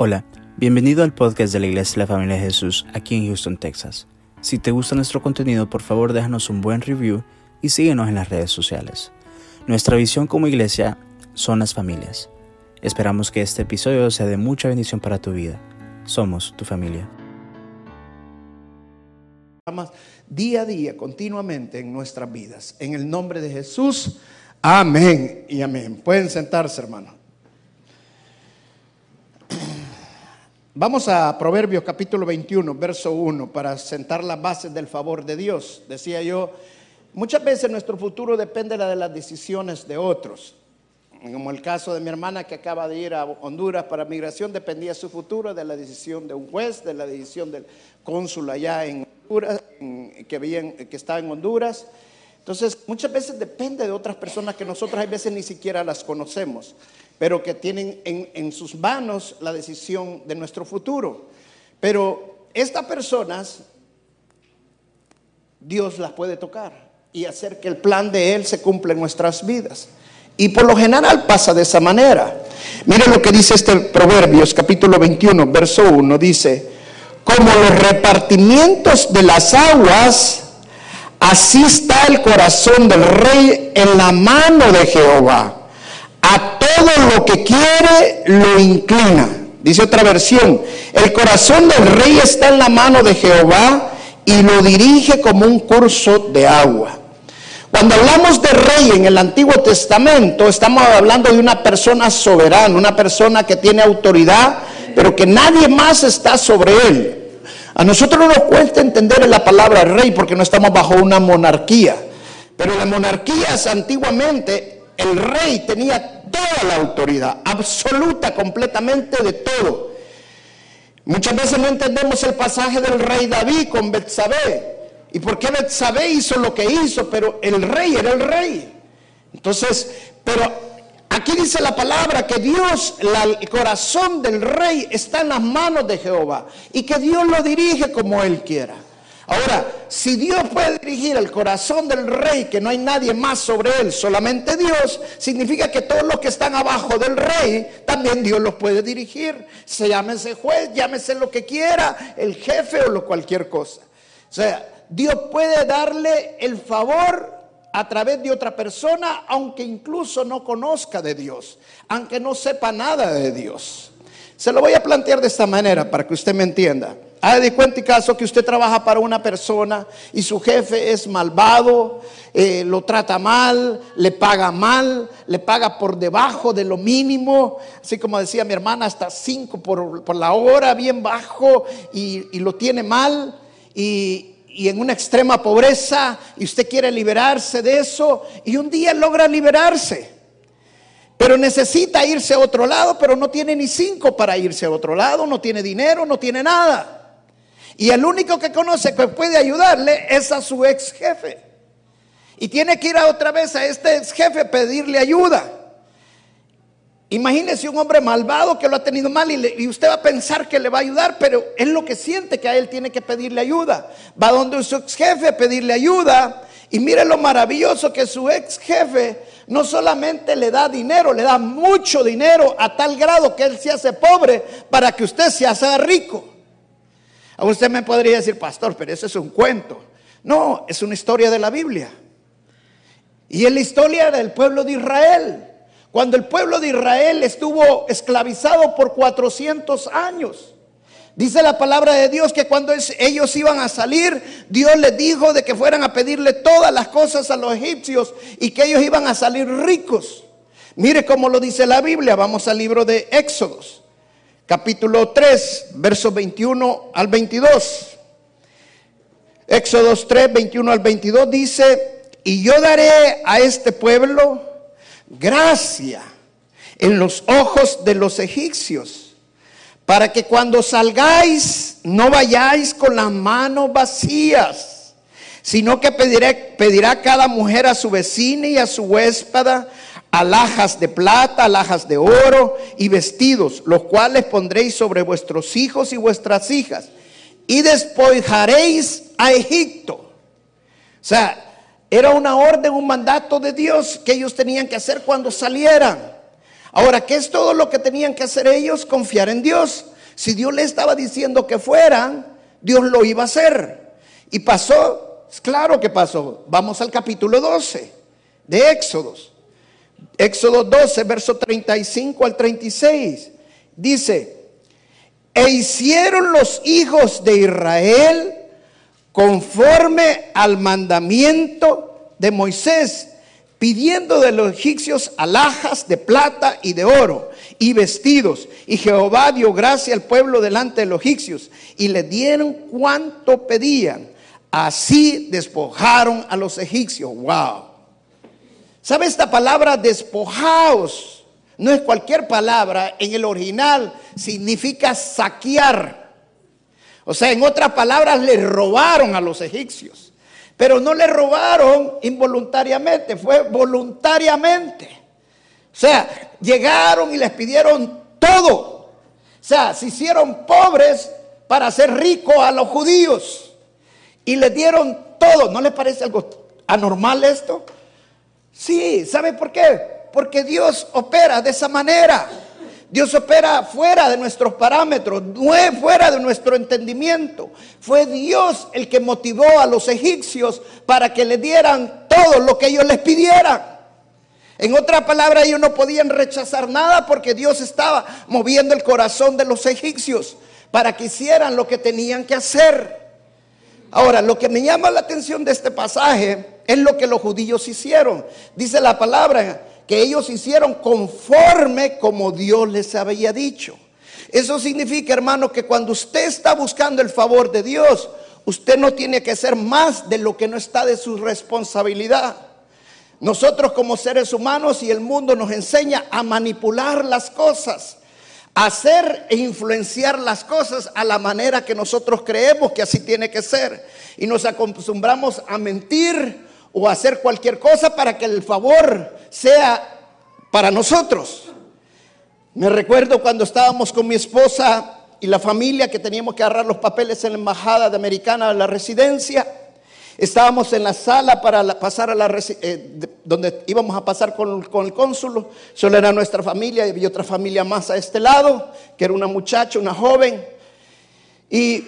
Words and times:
Hola, 0.00 0.24
bienvenido 0.56 1.02
al 1.02 1.12
podcast 1.12 1.52
de 1.52 1.58
la 1.58 1.66
Iglesia 1.66 1.94
de 1.94 1.98
la 1.98 2.06
Familia 2.06 2.36
de 2.36 2.42
Jesús 2.42 2.86
aquí 2.94 3.16
en 3.16 3.26
Houston, 3.26 3.56
Texas. 3.56 4.06
Si 4.40 4.60
te 4.60 4.70
gusta 4.70 4.94
nuestro 4.94 5.20
contenido, 5.20 5.68
por 5.68 5.82
favor 5.82 6.12
déjanos 6.12 6.50
un 6.50 6.60
buen 6.60 6.82
review 6.82 7.24
y 7.62 7.70
síguenos 7.70 8.08
en 8.08 8.14
las 8.14 8.28
redes 8.28 8.52
sociales. 8.52 9.10
Nuestra 9.66 9.96
visión 9.96 10.28
como 10.28 10.46
iglesia 10.46 10.98
son 11.34 11.58
las 11.58 11.74
familias. 11.74 12.30
Esperamos 12.80 13.32
que 13.32 13.42
este 13.42 13.62
episodio 13.62 14.08
sea 14.12 14.26
de 14.26 14.36
mucha 14.36 14.68
bendición 14.68 15.00
para 15.00 15.20
tu 15.20 15.32
vida. 15.32 15.60
Somos 16.04 16.54
tu 16.56 16.64
familia. 16.64 17.10
Día 20.28 20.60
a 20.60 20.64
día, 20.64 20.96
continuamente 20.96 21.80
en 21.80 21.92
nuestras 21.92 22.30
vidas. 22.30 22.76
En 22.78 22.94
el 22.94 23.10
nombre 23.10 23.40
de 23.40 23.50
Jesús, 23.50 24.20
amén 24.62 25.44
y 25.48 25.60
amén. 25.60 26.00
Pueden 26.04 26.30
sentarse, 26.30 26.80
hermano. 26.82 27.17
Vamos 30.80 31.08
a 31.08 31.36
Proverbios 31.36 31.82
capítulo 31.82 32.24
21, 32.24 32.72
verso 32.76 33.10
1, 33.10 33.50
para 33.50 33.76
sentar 33.76 34.22
las 34.22 34.40
bases 34.40 34.72
del 34.72 34.86
favor 34.86 35.24
de 35.24 35.34
Dios. 35.34 35.82
Decía 35.88 36.22
yo, 36.22 36.52
muchas 37.14 37.42
veces 37.42 37.68
nuestro 37.68 37.96
futuro 37.96 38.36
depende 38.36 38.78
de 38.78 38.94
las 38.94 39.12
decisiones 39.12 39.88
de 39.88 39.98
otros. 39.98 40.54
Como 41.20 41.50
el 41.50 41.62
caso 41.62 41.92
de 41.92 41.98
mi 41.98 42.10
hermana 42.10 42.44
que 42.44 42.54
acaba 42.54 42.86
de 42.86 42.96
ir 42.96 43.12
a 43.12 43.24
Honduras 43.24 43.86
para 43.86 44.04
migración, 44.04 44.52
dependía 44.52 44.94
su 44.94 45.10
futuro 45.10 45.52
de 45.52 45.64
la 45.64 45.76
decisión 45.76 46.28
de 46.28 46.34
un 46.34 46.48
juez, 46.48 46.84
de 46.84 46.94
la 46.94 47.08
decisión 47.08 47.50
del 47.50 47.66
cónsul 48.04 48.48
allá 48.48 48.84
en 48.84 49.04
Honduras, 49.28 49.60
que, 49.80 50.86
que 50.88 50.96
está 50.96 51.18
en 51.18 51.28
Honduras. 51.28 51.88
Entonces, 52.38 52.78
muchas 52.86 53.12
veces 53.12 53.36
depende 53.36 53.84
de 53.84 53.90
otras 53.90 54.14
personas 54.14 54.54
que 54.54 54.64
nosotros 54.64 55.02
a 55.02 55.06
veces 55.06 55.32
ni 55.32 55.42
siquiera 55.42 55.82
las 55.82 56.04
conocemos 56.04 56.76
pero 57.18 57.42
que 57.42 57.54
tienen 57.54 58.00
en, 58.04 58.52
sus 58.52 58.76
manos 58.76 59.36
la 59.40 59.52
decisión 59.52 60.22
de 60.26 60.36
nuestro 60.36 60.64
futuro. 60.64 61.26
Pero 61.80 62.46
estas 62.54 62.84
personas, 62.86 63.60
Dios 65.60 65.98
las 65.98 66.12
puede 66.12 66.36
tocar 66.36 66.90
y 67.12 67.24
hacer 67.24 67.58
que 67.58 67.68
el 67.68 67.78
plan 67.78 68.12
de 68.12 68.34
Él 68.34 68.46
se 68.46 68.62
cumpla 68.62 68.92
en 68.92 69.00
nuestras 69.00 69.44
vidas. 69.44 69.88
Y 70.36 70.50
por 70.50 70.64
lo 70.64 70.76
general 70.76 71.26
pasa 71.26 71.52
de 71.52 71.62
esa 71.62 71.80
manera. 71.80 72.44
Miren 72.86 73.10
lo 73.10 73.20
que 73.20 73.32
dice 73.32 73.54
este 73.54 73.74
Proverbios 73.76 74.54
capítulo 74.54 74.96
21, 74.98 75.46
verso 75.48 75.82
1, 75.82 76.18
dice, 76.18 76.70
como 77.24 77.52
los 77.52 77.78
repartimientos 77.80 79.12
de 79.12 79.24
las 79.24 79.52
aguas, 79.54 80.44
así 81.18 81.64
está 81.64 82.06
el 82.06 82.22
corazón 82.22 82.88
del 82.88 83.02
rey 83.02 83.72
en 83.74 83.98
la 83.98 84.12
mano 84.12 84.70
de 84.70 84.86
Jehová 84.86 85.57
todo 86.78 87.16
lo 87.16 87.24
que 87.24 87.44
quiere 87.44 88.22
lo 88.26 88.58
inclina. 88.58 89.28
Dice 89.62 89.82
otra 89.82 90.02
versión, 90.02 90.60
el 90.92 91.12
corazón 91.12 91.68
del 91.68 91.86
rey 91.86 92.18
está 92.22 92.48
en 92.48 92.58
la 92.58 92.68
mano 92.68 93.02
de 93.02 93.14
Jehová 93.14 93.90
y 94.24 94.42
lo 94.42 94.62
dirige 94.62 95.20
como 95.20 95.46
un 95.46 95.60
curso 95.60 96.30
de 96.32 96.46
agua. 96.46 96.92
Cuando 97.70 97.96
hablamos 97.96 98.40
de 98.40 98.48
rey 98.48 98.90
en 98.94 99.04
el 99.04 99.18
Antiguo 99.18 99.54
Testamento, 99.54 100.48
estamos 100.48 100.82
hablando 100.82 101.30
de 101.30 101.38
una 101.38 101.62
persona 101.62 102.10
soberana, 102.10 102.74
una 102.74 102.96
persona 102.96 103.44
que 103.44 103.56
tiene 103.56 103.82
autoridad, 103.82 104.58
pero 104.94 105.14
que 105.14 105.26
nadie 105.26 105.68
más 105.68 106.02
está 106.02 106.38
sobre 106.38 106.72
él. 106.88 107.14
A 107.74 107.84
nosotros 107.84 108.18
no 108.18 108.28
nos 108.28 108.44
cuesta 108.44 108.80
entender 108.80 109.28
la 109.28 109.44
palabra 109.44 109.84
rey 109.84 110.12
porque 110.12 110.34
no 110.34 110.42
estamos 110.42 110.72
bajo 110.72 110.94
una 110.94 111.20
monarquía. 111.20 111.96
Pero 112.56 112.74
las 112.74 112.86
monarquías 112.86 113.66
antiguamente 113.66 114.78
el 114.96 115.16
rey 115.16 115.64
tenía 115.66 116.17
toda 116.30 116.64
la 116.66 116.76
autoridad, 116.76 117.38
absoluta, 117.44 118.34
completamente 118.34 119.22
de 119.22 119.32
todo. 119.32 119.92
Muchas 121.04 121.36
veces 121.36 121.58
no 121.58 121.68
entendemos 121.68 122.22
el 122.24 122.34
pasaje 122.34 122.80
del 122.80 122.98
rey 122.98 123.26
David 123.26 123.68
con 123.68 123.90
Betsabé. 123.90 124.76
¿Y 125.12 125.20
por 125.20 125.38
qué 125.38 125.50
Betsabé 125.50 126.08
hizo 126.08 126.38
lo 126.38 126.52
que 126.52 126.64
hizo? 126.64 127.08
Pero 127.08 127.38
el 127.42 127.62
rey 127.62 127.96
era 127.96 128.12
el 128.12 128.20
rey. 128.20 128.74
Entonces, 129.32 129.90
pero 130.22 130.52
aquí 131.08 131.32
dice 131.32 131.62
la 131.62 131.74
palabra 131.74 132.26
que 132.26 132.38
Dios, 132.40 132.96
el 133.00 133.48
corazón 133.48 134.20
del 134.20 134.42
rey 134.42 134.86
está 134.90 135.22
en 135.22 135.30
las 135.30 135.40
manos 135.40 135.86
de 135.86 135.98
Jehová 135.98 136.46
y 136.72 136.82
que 136.82 136.98
Dios 136.98 137.26
lo 137.26 137.42
dirige 137.42 137.90
como 137.90 138.22
él 138.22 138.42
quiera. 138.42 138.74
Ahora, 139.28 139.84
si 139.88 140.16
Dios 140.16 140.42
puede 140.54 140.78
dirigir 140.78 141.18
el 141.18 141.30
corazón 141.30 141.86
del 141.86 142.06
rey, 142.06 142.46
que 142.46 142.62
no 142.62 142.70
hay 142.70 142.78
nadie 142.78 143.12
más 143.12 143.38
sobre 143.38 143.70
él, 143.78 143.92
solamente 143.92 144.56
Dios, 144.56 144.98
significa 145.18 145.70
que 145.70 145.82
todos 145.82 146.02
los 146.04 146.18
que 146.18 146.28
están 146.28 146.54
abajo 146.54 146.96
del 146.96 147.14
rey, 147.14 147.82
también 147.86 148.22
Dios 148.22 148.40
los 148.40 148.54
puede 148.54 148.82
dirigir. 148.82 149.46
Se 149.66 149.86
llámese 149.86 150.32
juez, 150.32 150.70
llámese 150.72 151.14
lo 151.14 151.30
que 151.30 151.44
quiera, 151.44 152.14
el 152.16 152.36
jefe 152.36 152.80
o 152.80 152.88
lo 152.88 153.04
cualquier 153.04 153.50
cosa. 153.50 153.82
O 154.30 154.32
sea, 154.32 154.66
Dios 154.88 155.14
puede 155.30 155.66
darle 155.66 156.36
el 156.40 156.56
favor 156.56 157.34
a 157.70 157.86
través 157.86 158.22
de 158.22 158.30
otra 158.30 158.56
persona, 158.56 159.24
aunque 159.28 159.62
incluso 159.62 160.24
no 160.24 160.42
conozca 160.42 161.02
de 161.02 161.14
Dios, 161.14 161.58
aunque 161.88 162.18
no 162.18 162.34
sepa 162.34 162.72
nada 162.72 163.12
de 163.12 163.30
Dios. 163.32 163.90
Se 164.38 164.52
lo 164.52 164.62
voy 164.62 164.72
a 164.72 164.82
plantear 164.82 165.20
de 165.20 165.26
esta 165.26 165.46
manera 165.46 165.90
para 165.90 166.06
que 166.06 166.14
usted 166.14 166.34
me 166.34 166.44
entienda. 166.44 166.96
Haga 167.20 167.40
de 167.40 167.52
cuenta 167.52 167.80
y 167.80 167.82
caso 167.82 168.16
que 168.16 168.24
usted 168.24 168.44
trabaja 168.44 168.84
para 168.84 169.00
una 169.00 169.20
persona 169.20 169.86
y 170.12 170.22
su 170.22 170.38
jefe 170.38 170.92
es 170.92 171.08
malvado, 171.08 172.00
eh, 172.32 172.62
lo 172.64 172.82
trata 172.82 173.18
mal, 173.18 173.80
le 173.96 174.12
paga 174.12 174.52
mal, 174.52 175.10
le 175.26 175.40
paga 175.40 175.78
por 175.78 175.98
debajo 175.98 176.52
de 176.52 176.64
lo 176.64 176.76
mínimo, 176.76 177.58
así 177.82 177.98
como 177.98 178.20
decía 178.20 178.44
mi 178.44 178.52
hermana, 178.52 178.86
hasta 178.86 179.10
cinco 179.10 179.60
por, 179.60 180.14
la 180.14 180.32
hora, 180.32 180.74
bien 180.74 181.02
bajo, 181.02 181.64
y, 181.92 182.38
lo 182.38 182.54
tiene 182.54 182.84
mal, 182.84 183.36
y, 183.74 184.36
y 184.46 184.68
en 184.68 184.78
una 184.78 184.92
extrema 184.92 185.42
pobreza, 185.42 186.18
y 186.36 186.44
usted 186.44 186.68
quiere 186.68 186.92
liberarse 186.92 187.62
de 187.62 187.80
eso, 187.80 188.22
y 188.44 188.56
un 188.56 188.70
día 188.70 188.94
logra 188.94 189.26
liberarse. 189.26 190.18
Pero 191.16 191.36
necesita 191.36 192.06
irse 192.06 192.34
a 192.34 192.38
otro 192.38 192.64
lado, 192.64 192.96
pero 192.96 193.16
no 193.16 193.28
tiene 193.28 193.56
ni 193.56 193.66
cinco 193.66 194.16
para 194.16 194.38
irse 194.38 194.66
a 194.66 194.70
otro 194.70 194.94
lado, 194.94 195.26
no 195.26 195.40
tiene 195.40 195.64
dinero, 195.64 196.06
no 196.06 196.16
tiene 196.16 196.44
nada. 196.44 196.97
Y 197.80 197.90
el 197.90 198.04
único 198.04 198.40
que 198.40 198.50
conoce 198.50 198.92
que 198.92 199.06
puede 199.06 199.36
ayudarle 199.36 200.08
es 200.10 200.32
a 200.32 200.42
su 200.42 200.64
ex 200.64 200.92
jefe. 200.92 201.38
Y 202.36 202.48
tiene 202.48 202.78
que 202.80 202.88
ir 202.88 202.96
a 202.96 203.06
otra 203.06 203.30
vez 203.30 203.54
a 203.54 203.64
este 203.64 203.96
ex 203.96 204.12
jefe 204.12 204.40
a 204.40 204.50
pedirle 204.50 204.98
ayuda. 204.98 205.44
Imagínese 207.08 207.68
un 207.68 207.78
hombre 207.78 208.00
malvado 208.00 208.58
que 208.58 208.68
lo 208.68 208.74
ha 208.74 208.82
tenido 208.82 209.08
mal 209.08 209.30
y, 209.30 209.68
usted 209.68 209.88
va 209.88 209.94
a 209.94 210.02
pensar 210.02 210.48
que 210.48 210.58
le 210.58 210.68
va 210.68 210.78
a 210.78 210.80
ayudar, 210.80 211.18
pero 211.20 211.44
es 211.56 211.68
lo 211.68 211.84
que 211.84 211.94
siente 211.94 212.40
que 212.40 212.48
a 212.48 212.56
él 212.56 212.68
tiene 212.68 212.90
que 212.90 213.00
pedirle 213.00 213.40
ayuda. 213.42 213.88
Va 214.20 214.32
donde 214.32 214.60
su 214.64 214.74
ex 214.74 214.96
jefe 214.96 215.28
a 215.28 215.36
pedirle 215.36 215.72
ayuda 215.72 216.42
y 216.70 216.80
mire 216.80 217.04
lo 217.04 217.16
maravilloso 217.16 217.92
que 217.92 218.08
su 218.08 218.28
ex 218.28 218.58
jefe 218.58 219.22
no 219.46 219.62
solamente 219.62 220.34
le 220.34 220.50
da 220.50 220.68
dinero, 220.68 221.12
le 221.12 221.22
da 221.22 221.38
mucho 221.38 222.02
dinero 222.02 222.56
a 222.58 222.76
tal 222.76 222.96
grado 222.96 223.36
que 223.36 223.44
él 223.44 223.56
se 223.56 223.70
hace 223.70 223.92
pobre 223.92 224.44
para 224.68 224.90
que 224.90 225.04
usted 225.04 225.30
se 225.30 225.46
haga 225.46 225.78
rico. 225.78 226.27
A 227.38 227.46
usted 227.46 227.70
me 227.70 227.84
podría 227.84 228.16
decir, 228.16 228.36
pastor, 228.36 228.76
pero 228.76 228.92
eso 228.92 229.06
es 229.06 229.14
un 229.14 229.30
cuento. 229.30 229.80
No, 230.24 230.66
es 230.68 230.82
una 230.82 230.94
historia 230.94 231.30
de 231.30 231.38
la 231.38 231.50
Biblia. 231.50 231.88
Y 233.28 233.46
es 233.46 233.52
la 233.52 233.60
historia 233.60 234.10
del 234.10 234.32
pueblo 234.32 234.64
de 234.64 234.72
Israel. 234.72 235.44
Cuando 235.92 236.16
el 236.16 236.24
pueblo 236.24 236.58
de 236.58 236.68
Israel 236.68 237.22
estuvo 237.22 237.86
esclavizado 237.88 238.74
por 238.74 238.92
400 238.92 239.86
años. 239.86 240.56
Dice 241.14 241.40
la 241.40 241.58
palabra 241.58 241.94
de 241.94 242.08
Dios 242.08 242.32
que 242.32 242.48
cuando 242.48 242.72
ellos 242.98 243.36
iban 243.36 243.60
a 243.60 243.68
salir, 243.68 244.46
Dios 244.48 244.76
les 244.76 244.96
dijo 244.96 245.32
de 245.32 245.44
que 245.44 245.54
fueran 245.54 245.84
a 245.84 245.92
pedirle 245.92 246.32
todas 246.32 246.72
las 246.72 246.88
cosas 246.88 247.30
a 247.30 247.36
los 247.36 247.54
egipcios 247.54 248.14
y 248.40 248.50
que 248.50 248.64
ellos 248.64 248.82
iban 248.82 249.06
a 249.06 249.14
salir 249.14 249.48
ricos. 249.48 250.24
Mire 250.74 251.04
cómo 251.04 251.28
lo 251.28 251.38
dice 251.38 251.66
la 251.66 251.82
Biblia. 251.82 252.16
Vamos 252.16 252.48
al 252.48 252.58
libro 252.58 252.84
de 252.84 253.06
Éxodos 253.12 253.84
capítulo 254.48 255.10
3, 255.10 255.66
versos 255.74 256.14
21 256.14 256.90
al 256.94 257.06
22. 257.06 257.98
Éxodos 259.46 260.08
3, 260.08 260.32
21 260.32 260.72
al 260.72 260.78
22 260.78 261.30
dice, 261.30 262.10
y 262.24 262.42
yo 262.42 262.58
daré 262.58 263.20
a 263.26 263.40
este 263.40 263.72
pueblo 263.72 264.42
gracia 265.06 266.02
en 266.78 266.98
los 266.98 267.24
ojos 267.26 267.84
de 267.84 267.94
los 267.94 268.18
egipcios, 268.20 269.16
para 269.84 270.12
que 270.12 270.24
cuando 270.24 270.62
salgáis 270.62 271.80
no 271.82 272.08
vayáis 272.08 272.72
con 272.72 272.96
las 272.96 273.10
manos 273.10 273.70
vacías, 273.70 274.94
sino 275.42 275.78
que 275.78 275.92
pediré, 275.92 276.54
pedirá 276.56 277.02
cada 277.02 277.28
mujer 277.28 277.66
a 277.66 277.74
su 277.74 277.90
vecina 277.90 278.46
y 278.46 278.56
a 278.56 278.66
su 278.66 278.84
huéspada 278.84 279.68
alhajas 280.10 280.80
de 280.80 280.88
plata, 280.88 281.44
alhajas 281.44 281.86
de 281.86 281.98
oro 281.98 282.56
y 282.76 282.88
vestidos, 282.88 283.62
los 283.66 283.84
cuales 283.84 284.24
pondréis 284.24 284.74
sobre 284.74 285.02
vuestros 285.02 285.56
hijos 285.56 285.92
y 285.92 285.96
vuestras 285.96 286.50
hijas, 286.50 286.88
y 287.46 287.62
despojaréis 287.62 289.04
a 289.18 289.32
Egipto. 289.32 289.94
O 289.94 291.04
sea, 291.08 291.44
era 291.90 292.10
una 292.10 292.36
orden, 292.36 292.72
un 292.72 292.86
mandato 292.86 293.40
de 293.40 293.52
Dios 293.52 294.00
que 294.04 294.12
ellos 294.12 294.34
tenían 294.34 294.68
que 294.68 294.76
hacer 294.76 295.02
cuando 295.02 295.30
salieran. 295.30 296.12
Ahora, 296.72 297.00
¿qué 297.00 297.16
es 297.16 297.30
todo 297.30 297.54
lo 297.54 297.70
que 297.70 297.78
tenían 297.78 298.14
que 298.14 298.24
hacer 298.24 298.46
ellos? 298.46 298.84
Confiar 298.84 299.28
en 299.28 299.42
Dios. 299.42 299.86
Si 300.14 300.34
Dios 300.34 300.52
les 300.52 300.66
estaba 300.66 300.94
diciendo 300.94 301.46
que 301.46 301.58
fueran, 301.58 302.26
Dios 302.60 302.84
lo 302.84 303.04
iba 303.04 303.22
a 303.22 303.26
hacer. 303.26 303.96
Y 304.30 304.40
pasó, 304.40 305.26
claro 305.42 305.80
que 305.80 305.88
pasó. 305.88 306.44
Vamos 306.48 306.80
al 306.82 306.90
capítulo 306.90 307.40
12 307.40 307.92
de 308.46 308.70
Éxodos. 308.70 309.32
Éxodo 310.16 310.64
12, 310.64 311.04
verso 311.04 311.36
35 311.36 312.24
al 312.24 312.36
36. 312.36 313.30
Dice, 313.76 314.36
e 315.32 315.50
hicieron 315.50 316.32
los 316.32 316.60
hijos 316.64 317.22
de 317.22 317.38
Israel 317.38 318.34
conforme 319.12 320.30
al 320.34 320.58
mandamiento 320.58 322.12
de 322.18 322.30
Moisés, 322.32 323.08
pidiendo 323.58 324.20
de 324.20 324.32
los 324.32 324.52
egipcios 324.52 325.12
alhajas 325.16 325.86
de 325.86 325.96
plata 325.96 326.58
y 326.62 326.72
de 326.72 326.84
oro 326.84 327.30
y 327.58 327.72
vestidos. 327.72 328.48
Y 328.66 328.76
Jehová 328.76 329.32
dio 329.32 329.52
gracia 329.52 329.94
al 329.94 330.02
pueblo 330.02 330.40
delante 330.40 330.80
de 330.80 330.86
los 330.86 331.00
egipcios 331.00 331.50
y 331.76 331.88
le 331.88 332.02
dieron 332.02 332.52
cuanto 332.52 333.46
pedían. 333.46 334.08
Así 334.50 335.28
despojaron 335.30 336.26
a 336.28 336.36
los 336.36 336.58
egipcios. 336.58 337.14
Wow. 337.14 337.67
¿Sabe 338.88 339.04
esta 339.04 339.30
palabra 339.30 339.76
despojaos? 339.76 341.22
No 341.58 341.70
es 341.70 341.82
cualquier 341.82 342.26
palabra. 342.26 342.94
En 342.98 343.12
el 343.12 343.26
original 343.26 343.92
significa 344.16 344.94
saquear. 344.94 346.10
O 347.04 347.12
sea, 347.12 347.30
en 347.30 347.42
otras 347.42 347.72
palabras, 347.72 348.18
le 348.20 348.38
robaron 348.38 349.14
a 349.14 349.20
los 349.20 349.42
egipcios. 349.42 350.14
Pero 350.56 350.80
no 350.80 350.94
le 350.94 351.06
robaron 351.06 351.98
involuntariamente, 352.00 353.18
fue 353.18 353.42
voluntariamente. 353.42 354.88
O 355.70 355.76
sea, 355.76 356.30
llegaron 356.40 357.12
y 357.14 357.18
les 357.18 357.32
pidieron 357.32 358.04
todo. 358.18 358.56
O 358.56 358.90
sea, 359.38 359.74
se 359.74 359.88
hicieron 359.88 360.46
pobres 360.46 361.12
para 361.46 361.66
hacer 361.66 361.92
ricos 361.92 362.38
a 362.38 362.50
los 362.52 362.68
judíos. 362.68 363.52
Y 364.24 364.36
les 364.36 364.54
dieron 364.54 364.98
todo. 365.20 365.50
¿No 365.50 365.60
les 365.60 365.72
parece 365.72 366.04
algo 366.04 366.30
anormal 366.66 367.22
esto? 367.24 367.66
Sí, 368.58 369.06
¿sabe 369.06 369.34
por 369.34 369.52
qué? 369.52 369.80
Porque 370.12 370.42
Dios 370.42 370.88
opera 370.92 371.40
de 371.40 371.50
esa 371.50 371.68
manera. 371.68 372.28
Dios 372.90 373.14
opera 373.14 373.62
fuera 373.62 374.10
de 374.10 374.16
nuestros 374.16 374.54
parámetros, 374.54 375.22
fuera 375.80 376.10
de 376.10 376.18
nuestro 376.18 376.56
entendimiento. 376.56 377.52
Fue 377.78 378.04
Dios 378.04 378.66
el 378.72 378.88
que 378.88 378.98
motivó 378.98 379.60
a 379.60 379.66
los 379.66 379.86
egipcios 379.86 380.60
para 380.86 381.14
que 381.14 381.24
le 381.24 381.38
dieran 381.38 382.08
todo 382.08 382.40
lo 382.40 382.58
que 382.58 382.66
ellos 382.66 382.84
les 382.84 382.98
pidieran. 382.98 383.62
En 384.58 384.74
otra 384.76 385.06
palabra, 385.06 385.44
ellos 385.44 385.60
no 385.60 385.72
podían 385.72 386.08
rechazar 386.08 386.68
nada 386.68 387.06
porque 387.06 387.34
Dios 387.34 387.60
estaba 387.60 388.06
moviendo 388.26 388.74
el 388.74 388.82
corazón 388.82 389.36
de 389.36 389.44
los 389.44 389.66
egipcios 389.66 390.36
para 390.72 390.96
que 390.96 391.04
hicieran 391.04 391.54
lo 391.54 391.68
que 391.68 391.78
tenían 391.78 392.24
que 392.24 392.34
hacer. 392.34 393.06
Ahora, 393.92 394.20
lo 394.20 394.36
que 394.36 394.48
me 394.48 394.62
llama 394.62 394.90
la 394.90 395.00
atención 395.00 395.44
de 395.44 395.52
este 395.52 395.70
pasaje 395.70 396.57
es 396.68 396.78
lo 396.78 396.98
que 396.98 397.06
los 397.06 397.22
judíos 397.22 397.66
hicieron. 397.66 398.24
Dice 398.54 398.80
la 398.80 398.98
palabra 398.98 399.62
que 399.86 400.02
ellos 400.02 400.28
hicieron 400.28 400.74
conforme 400.74 401.98
como 401.98 402.30
Dios 402.30 402.68
les 402.68 402.94
había 402.94 403.32
dicho. 403.32 403.76
Eso 404.28 404.58
significa, 404.58 405.14
hermano, 405.14 405.50
que 405.50 405.64
cuando 405.64 405.92
usted 405.92 406.26
está 406.26 406.54
buscando 406.54 407.00
el 407.00 407.08
favor 407.08 407.50
de 407.50 407.62
Dios, 407.62 408.10
usted 408.44 408.76
no 408.76 408.92
tiene 408.92 409.22
que 409.22 409.30
hacer 409.30 409.56
más 409.56 410.10
de 410.10 410.18
lo 410.18 410.36
que 410.36 410.46
no 410.46 410.58
está 410.58 410.84
de 410.84 410.98
su 410.98 411.16
responsabilidad. 411.16 412.36
Nosotros 413.18 413.72
como 413.72 413.96
seres 413.96 414.34
humanos 414.34 414.82
y 414.82 414.90
el 414.90 415.00
mundo 415.00 415.34
nos 415.34 415.50
enseña 415.50 416.04
a 416.10 416.22
manipular 416.22 417.02
las 417.02 417.30
cosas, 417.30 417.96
a 418.52 418.66
hacer 418.66 419.26
e 419.30 419.36
influenciar 419.36 420.18
las 420.18 420.44
cosas 420.44 420.90
a 420.94 421.02
la 421.02 421.18
manera 421.18 421.64
que 421.64 421.74
nosotros 421.74 422.24
creemos 422.26 422.72
que 422.72 422.82
así 422.82 423.00
tiene 423.00 423.30
que 423.30 423.40
ser. 423.40 423.86
Y 424.18 424.26
nos 424.26 424.44
acostumbramos 424.44 425.42
a 425.48 425.56
mentir, 425.56 426.47
o 426.72 426.88
hacer 426.88 427.20
cualquier 427.20 427.58
cosa 427.58 427.94
para 427.94 428.16
que 428.16 428.24
el 428.24 428.42
favor 428.42 429.16
sea 429.30 429.98
para 430.50 430.70
nosotros. 430.70 431.44
Me 432.54 432.68
recuerdo 432.68 433.22
cuando 433.22 433.44
estábamos 433.44 433.92
con 433.92 434.06
mi 434.06 434.14
esposa 434.14 434.98
y 435.20 435.26
la 435.26 435.38
familia 435.38 435.90
que 435.90 435.98
teníamos 435.98 436.34
que 436.34 436.42
agarrar 436.42 436.66
los 436.66 436.78
papeles 436.78 437.22
en 437.24 437.32
la 437.32 437.38
embajada 437.38 437.90
de 437.90 437.96
americana 437.96 438.50
a 438.50 438.54
la 438.54 438.66
residencia. 438.66 439.46
Estábamos 440.16 440.72
en 440.72 440.82
la 440.82 440.92
sala 440.92 441.40
para 441.40 441.62
pasar 441.78 442.10
a 442.10 442.14
la 442.14 442.28
eh, 442.60 442.98
donde 443.24 443.62
íbamos 443.68 443.96
a 443.96 444.04
pasar 444.04 444.34
con, 444.34 444.64
el 444.84 444.92
cónsul. 444.92 445.46
Solo 445.74 445.96
era 445.96 446.12
nuestra 446.12 446.42
familia 446.42 446.88
y 446.88 447.06
otra 447.06 447.22
familia 447.22 447.62
más 447.62 447.90
a 447.90 447.96
este 447.96 448.18
lado, 448.18 448.72
que 448.96 449.04
era 449.04 449.14
una 449.14 449.28
muchacha, 449.28 449.78
una 449.78 449.94
joven. 449.94 450.44
Y 451.48 451.84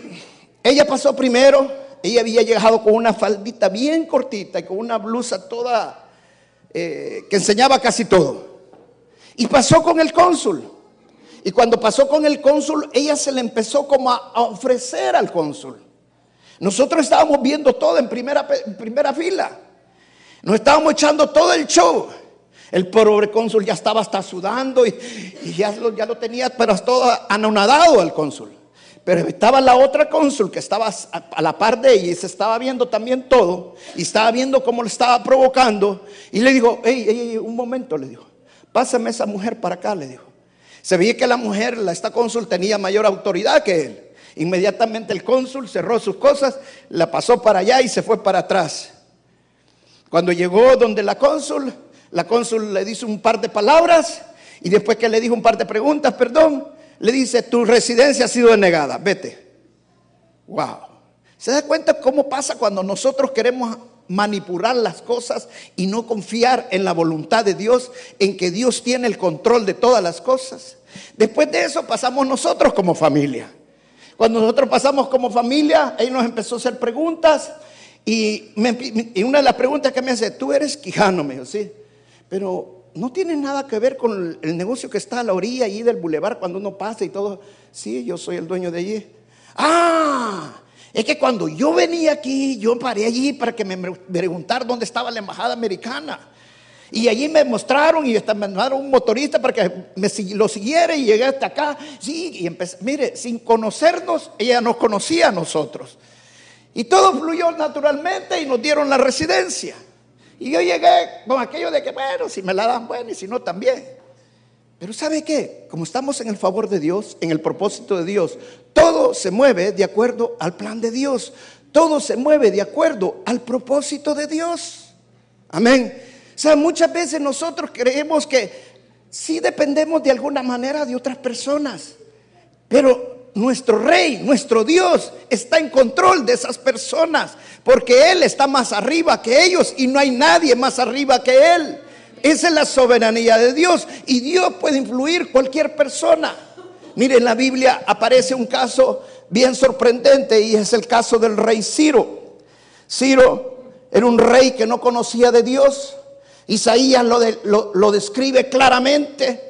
ella 0.62 0.87
pasó 0.87 1.17
primero 1.17 1.80
ella 2.02 2.20
había 2.20 2.43
llegado 2.43 2.82
con 2.82 2.94
una 2.94 3.12
faldita 3.12 3.69
bien 3.69 4.06
cortita 4.06 4.58
y 4.58 4.64
con 4.64 4.79
una 4.79 4.99
blusa 4.99 5.49
toda 5.49 6.08
eh, 6.73 7.25
que 7.29 7.37
enseñaba 7.37 7.79
casi 7.79 8.05
todo. 8.05 8.61
Y 9.37 9.47
pasó 9.47 9.82
con 9.82 10.00
el 10.00 10.12
cónsul. 10.12 10.62
Y 11.43 11.50
cuando 11.50 11.81
pasó 11.81 12.06
con 12.06 12.25
el 12.26 12.41
cónsul, 12.41 12.88
ella 12.93 13.17
se 13.17 13.32
le 13.32 13.41
empezó 13.41 13.87
como 13.87 14.11
a, 14.11 14.32
ofrecer 14.43 15.17
al 15.17 15.32
cónsul. 15.32 15.82
Nosotros 16.58 17.02
estábamos 17.02 17.41
viendo 17.41 17.73
todo 17.75 17.99
en 17.99 18.08
primera, 18.08 18.47
primera 18.79 19.12
fila. 19.14 19.58
Nos 20.43 20.56
estábamos 20.56 20.93
echando 20.93 21.31
todo 21.31 21.52
el 21.55 21.67
show. 21.67 22.08
El 22.70 22.88
pobre 22.88 23.31
cónsul 23.31 23.64
ya 23.64 23.73
estaba 23.73 24.00
hasta 24.00 24.23
sudando 24.23 24.87
y, 24.87 24.94
ya, 25.56 25.73
lo, 25.73 25.94
ya 25.94 26.06
lo 26.06 26.17
tenía, 26.19 26.50
pero 26.50 26.76
todo 26.79 27.11
anonadado 27.29 28.00
al 28.00 28.12
cónsul. 28.14 28.60
Pero 29.05 29.26
estaba 29.26 29.61
la 29.61 29.76
otra 29.76 30.08
cónsul 30.08 30.50
que 30.50 30.58
estaba 30.58 30.88
a 30.88 31.43
la 31.43 31.56
par 31.56 31.81
de 31.81 31.94
ella 31.94 32.12
y 32.12 32.14
se 32.14 32.26
estaba 32.26 32.58
viendo 32.58 32.87
también 32.88 33.29
todo 33.29 33.75
y 33.97 34.02
estaba 34.02 34.31
viendo 34.31 34.62
cómo 34.62 34.82
le 34.82 34.88
estaba 34.88 35.23
provocando. 35.23 36.05
Y 36.31 36.41
le 36.41 36.52
dijo, 36.52 36.81
hey, 36.85 37.38
un 37.43 37.56
momento, 37.56 37.97
le 37.97 38.08
dijo, 38.08 38.26
pásame 38.73 39.11
esa 39.11 39.26
mujer 39.26 39.58
para 39.61 39.76
acá, 39.76 39.94
le 39.94 40.06
dijo. 40.06 40.25
Se 40.82 40.97
veía 40.97 41.17
que 41.17 41.26
la 41.26 41.37
mujer, 41.37 41.79
esta 41.91 42.11
cónsul, 42.11 42.47
tenía 42.47 42.79
mayor 42.79 43.06
autoridad 43.06 43.62
que 43.62 43.85
él. 43.85 44.06
Inmediatamente 44.37 45.12
el 45.12 45.25
cónsul 45.25 45.69
cerró 45.69 45.99
sus 45.99 46.17
cosas, 46.17 46.58
la 46.88 47.11
pasó 47.11 47.43
para 47.43 47.61
allá 47.61 47.81
y 47.81 47.88
se 47.88 48.02
fue 48.02 48.23
para 48.23 48.41
atrás. 48.41 48.93
Cuando 50.08 50.32
llegó 50.32 50.76
donde 50.76 51.02
la 51.02 51.17
cónsul, 51.17 51.73
la 52.11 52.26
cónsul 52.26 52.75
le 52.75 52.85
dice 52.85 53.06
un 53.06 53.20
par 53.20 53.41
de 53.41 53.49
palabras 53.49 54.23
y 54.61 54.69
después 54.69 54.97
que 54.99 55.08
le 55.08 55.20
dijo 55.20 55.35
un 55.35 55.43
par 55.43 55.56
de 55.56 55.67
preguntas, 55.67 56.14
perdón, 56.14 56.69
le 57.00 57.12
dice, 57.12 57.43
tu 57.43 57.64
residencia 57.64 58.26
ha 58.26 58.28
sido 58.28 58.50
denegada, 58.50 58.99
vete. 58.99 59.49
Wow. 60.47 60.76
¿Se 61.38 61.50
da 61.50 61.62
cuenta 61.62 61.99
cómo 61.99 62.28
pasa 62.28 62.57
cuando 62.57 62.83
nosotros 62.83 63.30
queremos 63.30 63.78
manipular 64.09 64.76
las 64.76 65.00
cosas 65.00 65.49
y 65.76 65.87
no 65.87 66.07
confiar 66.07 66.69
en 66.71 66.85
la 66.85 66.92
voluntad 66.92 67.42
de 67.42 67.54
Dios, 67.54 67.90
en 68.19 68.37
que 68.37 68.50
Dios 68.50 68.83
tiene 68.83 69.07
el 69.07 69.16
control 69.16 69.64
de 69.64 69.73
todas 69.73 70.02
las 70.02 70.21
cosas? 70.21 70.76
Después 71.16 71.50
de 71.50 71.64
eso 71.64 71.87
pasamos 71.87 72.26
nosotros 72.26 72.75
como 72.75 72.95
familia. 72.95 73.50
Cuando 74.19 74.38
nosotros 74.38 74.69
pasamos 74.69 75.09
como 75.09 75.30
familia, 75.30 75.97
él 75.99 76.12
nos 76.12 76.26
empezó 76.26 76.57
a 76.57 76.59
hacer 76.59 76.78
preguntas 76.78 77.50
y, 78.04 78.50
y 79.14 79.23
una 79.23 79.38
de 79.38 79.45
las 79.45 79.54
preguntas 79.54 79.90
que 79.92 80.02
me 80.02 80.11
hace, 80.11 80.33
tú 80.33 80.52
eres 80.52 80.76
quijano, 80.76 81.25
me 81.25 81.35
dijo, 81.35 81.47
sí, 81.47 81.73
pero 82.28 82.79
no 82.94 83.12
tiene 83.12 83.37
nada 83.37 83.66
que 83.66 83.78
ver 83.78 83.97
con 83.97 84.38
el 84.42 84.56
negocio 84.56 84.90
que 84.90 84.99
está 84.99 85.20
a 85.20 85.25
la 85.25 85.32
orilla 85.32 85.66
del 85.68 85.97
bulevar 85.97 86.38
cuando 86.38 86.59
uno 86.59 86.76
pasa 86.76 87.04
y 87.04 87.09
todo. 87.09 87.40
Sí, 87.73 88.04
yo 88.04 88.18
soy 88.18 88.37
el 88.37 88.47
dueño 88.47 88.70
de 88.70 88.78
allí. 88.78 89.06
Ah, 89.56 90.52
es 90.92 91.04
que 91.04 91.18
cuando 91.18 91.49
yo 91.49 91.73
venía 91.73 92.12
aquí, 92.12 92.59
yo 92.59 92.78
paré 92.78 93.06
allí 93.06 93.32
para 93.32 93.54
que 93.54 93.64
me 93.64 93.76
preguntaran 93.92 94.66
dónde 94.66 94.85
estaba 94.85 95.11
la 95.11 95.20
embajada 95.20 95.52
americana. 95.52 96.18
Y 96.92 97.06
allí 97.06 97.28
me 97.28 97.44
mostraron 97.44 98.04
y 98.04 98.14
me 98.14 98.35
mandaron 98.35 98.80
un 98.80 98.90
motorista 98.90 99.40
para 99.40 99.54
que 99.54 99.73
me 99.94 100.11
lo 100.35 100.49
siguiera 100.49 100.97
y 100.97 101.04
llegué 101.04 101.25
hasta 101.25 101.47
acá. 101.47 101.78
Sí, 102.00 102.38
y 102.40 102.47
empecé, 102.47 102.78
mire, 102.80 103.16
sin 103.16 103.38
conocernos, 103.38 104.32
ella 104.38 104.61
nos 104.61 104.76
conocía 104.76 105.28
a 105.28 105.32
nosotros. 105.32 105.99
Y 106.75 106.85
todo 106.85 107.12
fluyó 107.20 107.52
naturalmente 107.52 108.40
y 108.40 108.47
nos 108.47 108.61
dieron 108.61 108.88
la 108.88 108.99
residencia. 108.99 109.76
Y 110.40 110.50
yo 110.50 110.61
llegué 110.62 111.23
con 111.28 111.38
aquello 111.38 111.70
de 111.70 111.82
que, 111.82 111.92
bueno, 111.92 112.26
si 112.30 112.42
me 112.42 112.54
la 112.54 112.66
dan, 112.66 112.88
bueno, 112.88 113.11
y 113.11 113.14
si 113.14 113.28
no, 113.28 113.42
también. 113.42 113.85
Pero 114.78 114.94
¿sabe 114.94 115.23
qué? 115.23 115.66
Como 115.70 115.85
estamos 115.85 116.18
en 116.23 116.28
el 116.28 116.38
favor 116.38 116.66
de 116.66 116.80
Dios, 116.80 117.18
en 117.20 117.30
el 117.30 117.42
propósito 117.42 117.99
de 117.99 118.06
Dios, 118.06 118.38
todo 118.73 119.12
se 119.12 119.30
mueve 119.30 119.73
de 119.73 119.85
acuerdo 119.85 120.38
al 120.40 120.56
plan 120.56 120.80
de 120.80 120.90
Dios. 120.90 121.35
Todo 121.73 122.00
se 122.00 122.16
mueve 122.16 122.50
de 122.50 122.62
acuerdo 122.62 123.23
al 123.26 123.42
propósito 123.42 124.14
de 124.14 124.26
Dios. 124.26 124.94
Amén. 125.50 126.02
O 126.35 126.38
sea, 126.38 126.56
muchas 126.56 126.90
veces 126.90 127.20
nosotros 127.20 127.70
creemos 127.75 128.26
que 128.26 128.50
sí 129.11 129.40
dependemos 129.40 130.02
de 130.02 130.11
alguna 130.11 130.42
manera 130.42 130.87
de 130.87 130.97
otras 130.97 131.18
personas, 131.18 131.97
pero 132.66 133.10
nuestro 133.34 133.78
rey, 133.78 134.18
nuestro 134.18 134.64
Dios, 134.64 135.12
está 135.28 135.58
en 135.58 135.70
control 135.70 136.26
de 136.26 136.32
esas 136.32 136.58
personas, 136.58 137.32
porque 137.62 138.12
Él 138.12 138.22
está 138.22 138.46
más 138.46 138.72
arriba 138.72 139.22
que 139.22 139.44
ellos 139.44 139.75
y 139.76 139.87
no 139.87 139.99
hay 139.99 140.10
nadie 140.10 140.54
más 140.56 140.78
arriba 140.78 141.22
que 141.22 141.54
Él. 141.54 141.80
Esa 142.22 142.49
es 142.49 142.54
la 142.54 142.66
soberanía 142.66 143.38
de 143.38 143.54
Dios 143.54 143.87
y 144.06 144.20
Dios 144.20 144.54
puede 144.60 144.78
influir 144.78 145.32
cualquier 145.32 145.75
persona. 145.75 146.34
Mire, 146.96 147.16
en 147.16 147.25
la 147.25 147.34
Biblia 147.34 147.82
aparece 147.87 148.34
un 148.34 148.46
caso 148.46 149.02
bien 149.30 149.54
sorprendente 149.54 150.40
y 150.40 150.56
es 150.56 150.72
el 150.72 150.87
caso 150.87 151.18
del 151.18 151.37
rey 151.37 151.62
Ciro. 151.62 152.37
Ciro 152.90 153.62
era 153.90 154.04
un 154.04 154.18
rey 154.18 154.52
que 154.52 154.66
no 154.66 154.80
conocía 154.80 155.30
de 155.30 155.42
Dios. 155.42 155.96
Isaías 156.46 157.04
lo, 157.04 157.72
lo 157.75 157.92
describe 157.92 158.49
claramente. 158.49 159.50